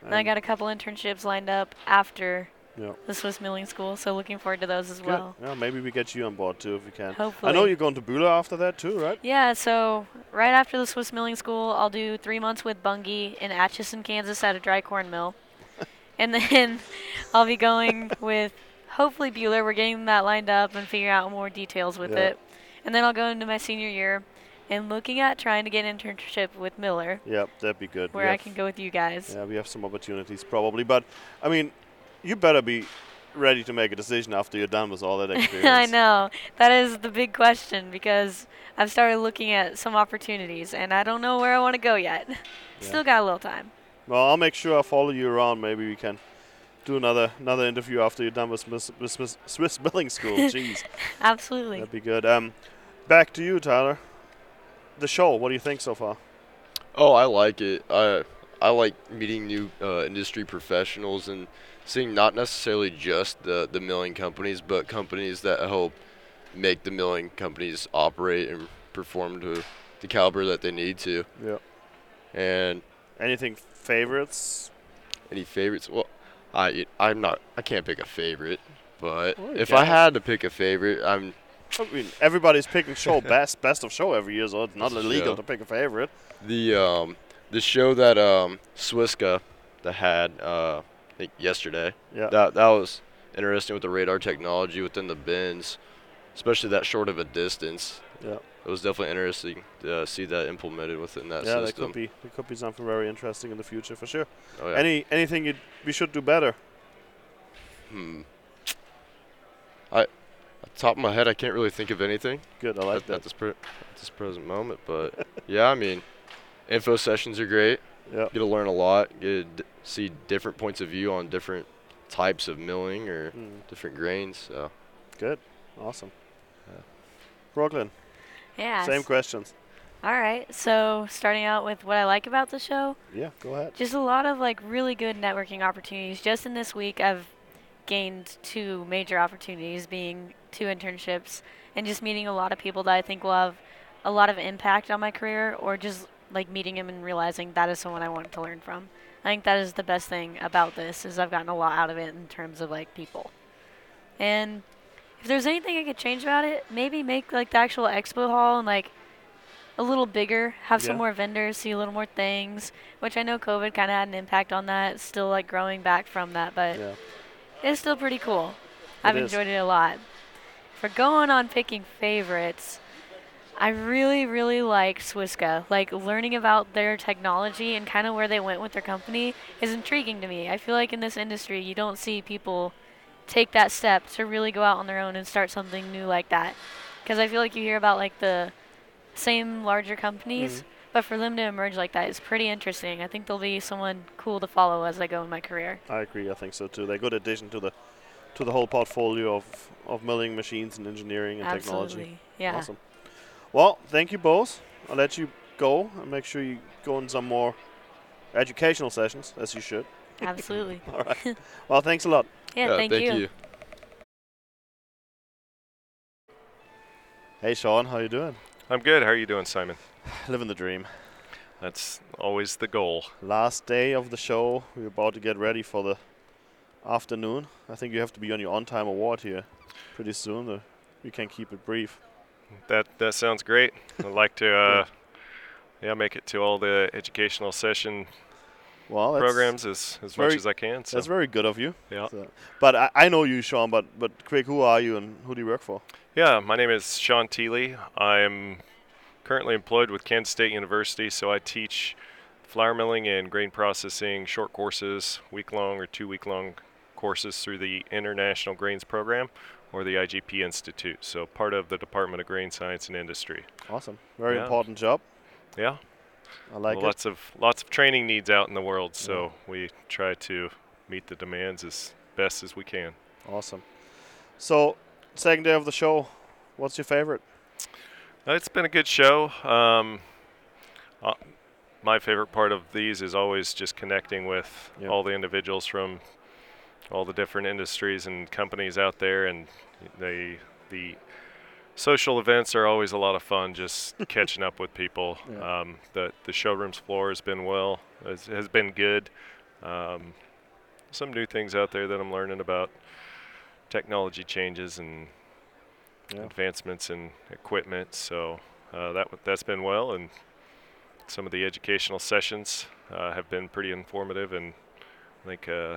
[0.04, 2.94] And I got a couple internships lined up after Yeah.
[3.06, 5.06] the Swiss Milling School, so looking forward to those as Good.
[5.08, 5.36] well.
[5.40, 7.12] Yeah, maybe we get you on board too if we can.
[7.14, 7.50] Hopefully.
[7.50, 9.20] I know you're going to Bühler after that too, right?
[9.22, 13.52] Yeah, so right after the Swiss Milling School, I'll do three months with Bunge in
[13.52, 15.36] Atchison, Kansas at a dry corn mill.
[16.18, 16.80] and then
[17.32, 18.52] I'll be going with
[18.88, 19.62] hopefully Bühler.
[19.62, 22.30] We're getting that lined up and figuring out more details with Yeah.
[22.30, 22.38] it.
[22.84, 24.24] And then I'll go into my senior year
[24.70, 28.14] and looking at trying to get an internship with Miller, Yep, that'd be good.
[28.14, 29.34] where We I have- can go with you guys.
[29.34, 31.04] Yeah, we have some opportunities probably, but
[31.42, 31.72] I mean,
[32.22, 32.86] you better be
[33.34, 35.68] ready to make a decision after you're done with all that experience.
[35.68, 36.30] I know.
[36.56, 38.46] That is the big question because
[38.78, 41.94] I've started looking at some opportunities and I don't know where I want to go
[41.96, 42.28] yet.
[42.80, 43.70] Still got a little time.
[44.06, 45.60] Well, I'll make sure I follow you around.
[45.60, 46.18] Maybe we can
[46.84, 50.36] do another another interview after you're done with Swiss, Swiss, Swiss Milling School.
[50.54, 50.82] Jeez,
[51.20, 51.78] Absolutely.
[51.78, 52.24] that'd be good.
[52.26, 52.52] Um,
[53.06, 53.98] back to you, Tyler.
[55.00, 55.34] The show.
[55.34, 56.16] What do you think so far?
[56.94, 57.84] Oh, I like it.
[57.90, 58.22] I
[58.62, 61.46] I like meeting new uh, industry professionals and
[61.86, 65.92] seeing not necessarily just the the milling companies, but companies that help
[66.54, 69.62] make the milling companies operate and perform to
[70.00, 71.24] the caliber that they need to.
[71.44, 71.58] Yeah.
[72.34, 72.82] And
[73.18, 74.70] Anything favorites?
[75.32, 75.88] any favorites?
[75.88, 76.06] Well,
[76.52, 78.60] I I'm not I can't pick a favorite,
[79.00, 79.72] but Well, if.
[79.72, 81.32] I had to pick a favorite, I'm
[81.78, 85.36] I mean, everybody's picking show best best of show every year, so it's not illegal
[85.36, 86.10] to pick a favorite.
[86.46, 87.16] The um
[87.50, 89.40] the show that um Swisca
[89.82, 91.94] that had uh I think yesterday.
[92.14, 92.28] Yeah.
[92.30, 93.00] That that was
[93.36, 95.78] interesting with the radar technology within the bins,
[96.34, 98.00] especially that short of a distance.
[98.24, 98.38] Yeah.
[98.64, 101.86] It was definitely interesting to uh, see that implemented within that yeah, system.
[101.86, 104.26] could be there could be something very interesting in the future for sure.
[104.60, 104.76] Oh, yeah.
[104.76, 105.54] Any anything you
[105.84, 106.54] we should do better?
[107.90, 108.22] Hmm.
[109.90, 110.06] I,
[110.62, 112.40] at the top of my head, I can't really think of anything.
[112.60, 113.14] Good, I like at, that.
[113.16, 113.56] At this, pre- at
[113.96, 116.02] this present moment, but yeah, I mean,
[116.68, 117.80] info sessions are great.
[118.12, 118.24] Yeah.
[118.24, 119.08] Get to learn a lot.
[119.20, 121.66] Get to d- see different points of view on different
[122.08, 123.66] types of milling or Mm.
[123.68, 124.36] different grains.
[124.48, 124.70] So.
[125.18, 125.38] Good,
[125.80, 126.10] awesome.
[127.54, 127.90] Brooklyn.
[128.56, 128.84] Yeah.
[128.84, 129.54] Same questions.
[130.02, 130.52] All right.
[130.54, 133.74] So, starting out with what I like about the show, Yeah, go ahead.
[133.74, 136.20] just a lot of like really good networking opportunities.
[136.20, 137.26] Just in this week, I've
[137.86, 141.42] gained two major opportunities, being two internships,
[141.76, 143.56] and just meeting a lot of people that I think will have
[144.04, 147.68] a lot of impact on my career, or just like meeting them and realizing that
[147.68, 148.88] is someone I want to learn from.
[149.24, 151.90] I think that is the best thing about this is I've gotten a lot out
[151.90, 153.30] of it in terms of like people.
[154.18, 154.62] And
[155.20, 158.58] if there's anything I could change about it, maybe make like the actual expo hall
[158.58, 158.90] and like
[159.76, 162.70] a little bigger, have some more vendors, see a little more things,
[163.00, 164.94] which I know COVID kind of had an impact on that.
[164.94, 166.94] It's still like growing back from that, but Yeah.
[167.62, 168.54] it's still pretty cool.
[169.02, 169.32] I've It is.
[169.32, 169.98] enjoyed it a lot.
[170.80, 172.80] For going on picking favorites,
[173.58, 175.64] I really, really like Swisca.
[175.68, 179.72] Like learning about their technology and kind of where they went with their company is
[179.72, 180.48] intriguing to me.
[180.48, 182.72] I feel like in this industry, you don't see people
[183.26, 186.30] take that step to really go out on their own and start something new like
[186.30, 186.54] that.
[187.02, 188.50] Because I feel like you hear about like the
[189.14, 190.64] same larger companies, Mhm.
[190.94, 193.02] but for them to emerge like that is pretty interesting.
[193.02, 195.80] I think they'll be someone cool to follow as I go in my career.
[195.90, 196.30] I agree.
[196.30, 196.86] I think so too.
[196.86, 197.72] They're a good addition to the
[198.34, 201.92] to the whole portfolio of, of milling machines and engineering and technology.
[201.92, 202.56] Absolutely, yeah.
[202.56, 202.76] Awesome.
[203.52, 204.60] Well, thank you both.
[204.88, 205.28] I'll let you
[205.58, 207.54] go and make sure you go in some more
[208.34, 209.84] educational sessions, as you should.
[210.20, 210.80] Absolutely.
[210.92, 211.36] All right.
[211.68, 212.26] Well, thanks a lot.
[212.54, 213.14] Yeah, Yeah, thank thank you.
[213.14, 213.28] you.
[217.40, 218.36] Hey, Sean, how you doing?
[218.68, 219.02] I'm good.
[219.02, 219.76] How are you doing, Simon?
[220.28, 220.86] Living the dream.
[221.60, 223.04] That's always the goal.
[223.22, 224.64] Last day of the show.
[224.76, 225.96] We're about to get ready for the
[226.86, 227.46] afternoon.
[227.68, 229.44] I think you have to be on your on-time award here
[229.94, 230.48] pretty soon.
[230.48, 230.58] Uh,
[231.02, 231.98] we can keep it brief.
[232.68, 233.72] That that sounds great.
[233.98, 234.84] I'd like to, uh,
[235.82, 238.06] yeah, make it to all the educational session
[238.88, 240.84] Well, programs as, as very- much as I can.
[240.84, 240.96] So.
[240.96, 241.74] That's very good of you.
[241.90, 242.08] Yeah.
[242.08, 242.28] So-
[242.60, 243.70] but I, I know you, Sean.
[243.70, 245.80] But but quick, who are you and who do you work for?
[246.16, 247.78] Yeah, my name is Sean Teeley.
[247.96, 248.56] I'm
[249.22, 251.96] currently employed with Kansas State University, so I teach
[252.42, 256.54] flour milling and grain processing short courses, week long or two week long
[257.00, 259.30] courses through the International Grains Program
[259.72, 260.98] or the IGP Institute.
[261.00, 263.44] So part of the Department of Grain Science and Industry.
[263.70, 263.98] Awesome.
[264.18, 264.42] Very Yeah.
[264.42, 265.00] important job.
[265.56, 265.78] Yeah.
[266.54, 266.82] I like it.
[266.82, 270.50] lots of lots of training needs out in the world, so we try to
[270.88, 272.94] meet the demands as best as we can.
[273.28, 273.62] Awesome.
[274.38, 274.76] So,
[275.14, 276.08] second day of the show.
[276.56, 277.22] What's your favorite?
[278.28, 279.30] Uh, It's been a good show.
[279.42, 280.00] Um,
[281.02, 281.14] uh,
[281.82, 284.88] my favorite part of these is always just connecting with Yeah.
[284.88, 286.00] all the individuals from
[286.90, 289.46] all the different industries and companies out there, and
[289.98, 290.38] they
[290.70, 290.96] the
[291.76, 293.54] social events are always a lot of fun.
[293.54, 295.18] Just catching up with people.
[295.30, 295.60] Yeah.
[295.60, 299.10] Um, the the showrooms floor has been well, has, has been good.
[299.62, 300.14] Um,
[300.90, 302.70] some new things out there that I'm learning about
[303.68, 305.06] technology changes and
[306.12, 306.22] Yeah.
[306.24, 307.94] advancements in equipment.
[307.94, 308.40] So
[308.72, 310.10] uh, that w- that's been well, and
[311.06, 314.32] some of the educational sessions uh, have been pretty informative.
[314.32, 314.52] And
[315.24, 315.76] I think, uh,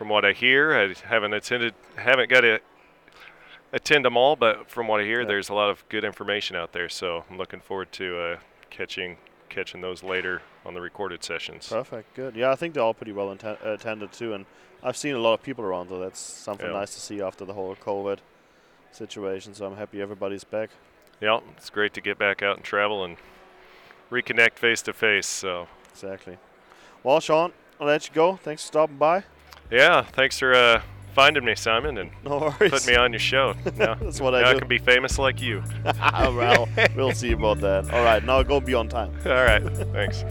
[0.00, 2.58] from what I hear, I haven't attended, haven't got to
[3.70, 5.26] attend them all, but from what I hear, Yeah.
[5.26, 6.88] there's a lot of good information out there.
[6.88, 8.36] So I'm looking forward to uh,
[8.70, 9.18] catching
[9.50, 11.68] catching those later on the recorded sessions.
[11.68, 12.14] Perfect.
[12.14, 12.34] Good.
[12.34, 14.46] Yeah, I think they're all pretty well atten- attended too, and
[14.82, 16.72] I've seen a lot of people around, so that's something Yeah.
[16.78, 18.20] nice to see after the whole COVID
[18.92, 19.52] situation.
[19.52, 20.70] So I'm happy everybody's back.
[21.20, 23.18] Yeah, it's great to get back out and travel and
[24.10, 25.26] reconnect face to face.
[25.26, 26.38] So Exactly.
[27.02, 28.36] Well, Sean, I'll let you go.
[28.36, 29.24] Thanks for stopping by.
[29.70, 30.82] Yeah, thanks for uh,
[31.14, 33.54] finding me, Simon, and No putting me on your show.
[33.76, 34.58] Now, That's what I now do.
[34.60, 35.62] can be famous like you.
[35.84, 37.90] well, we'll see about that.
[37.90, 39.12] All right, now go be on time.
[39.26, 39.62] All right,
[39.92, 40.24] thanks.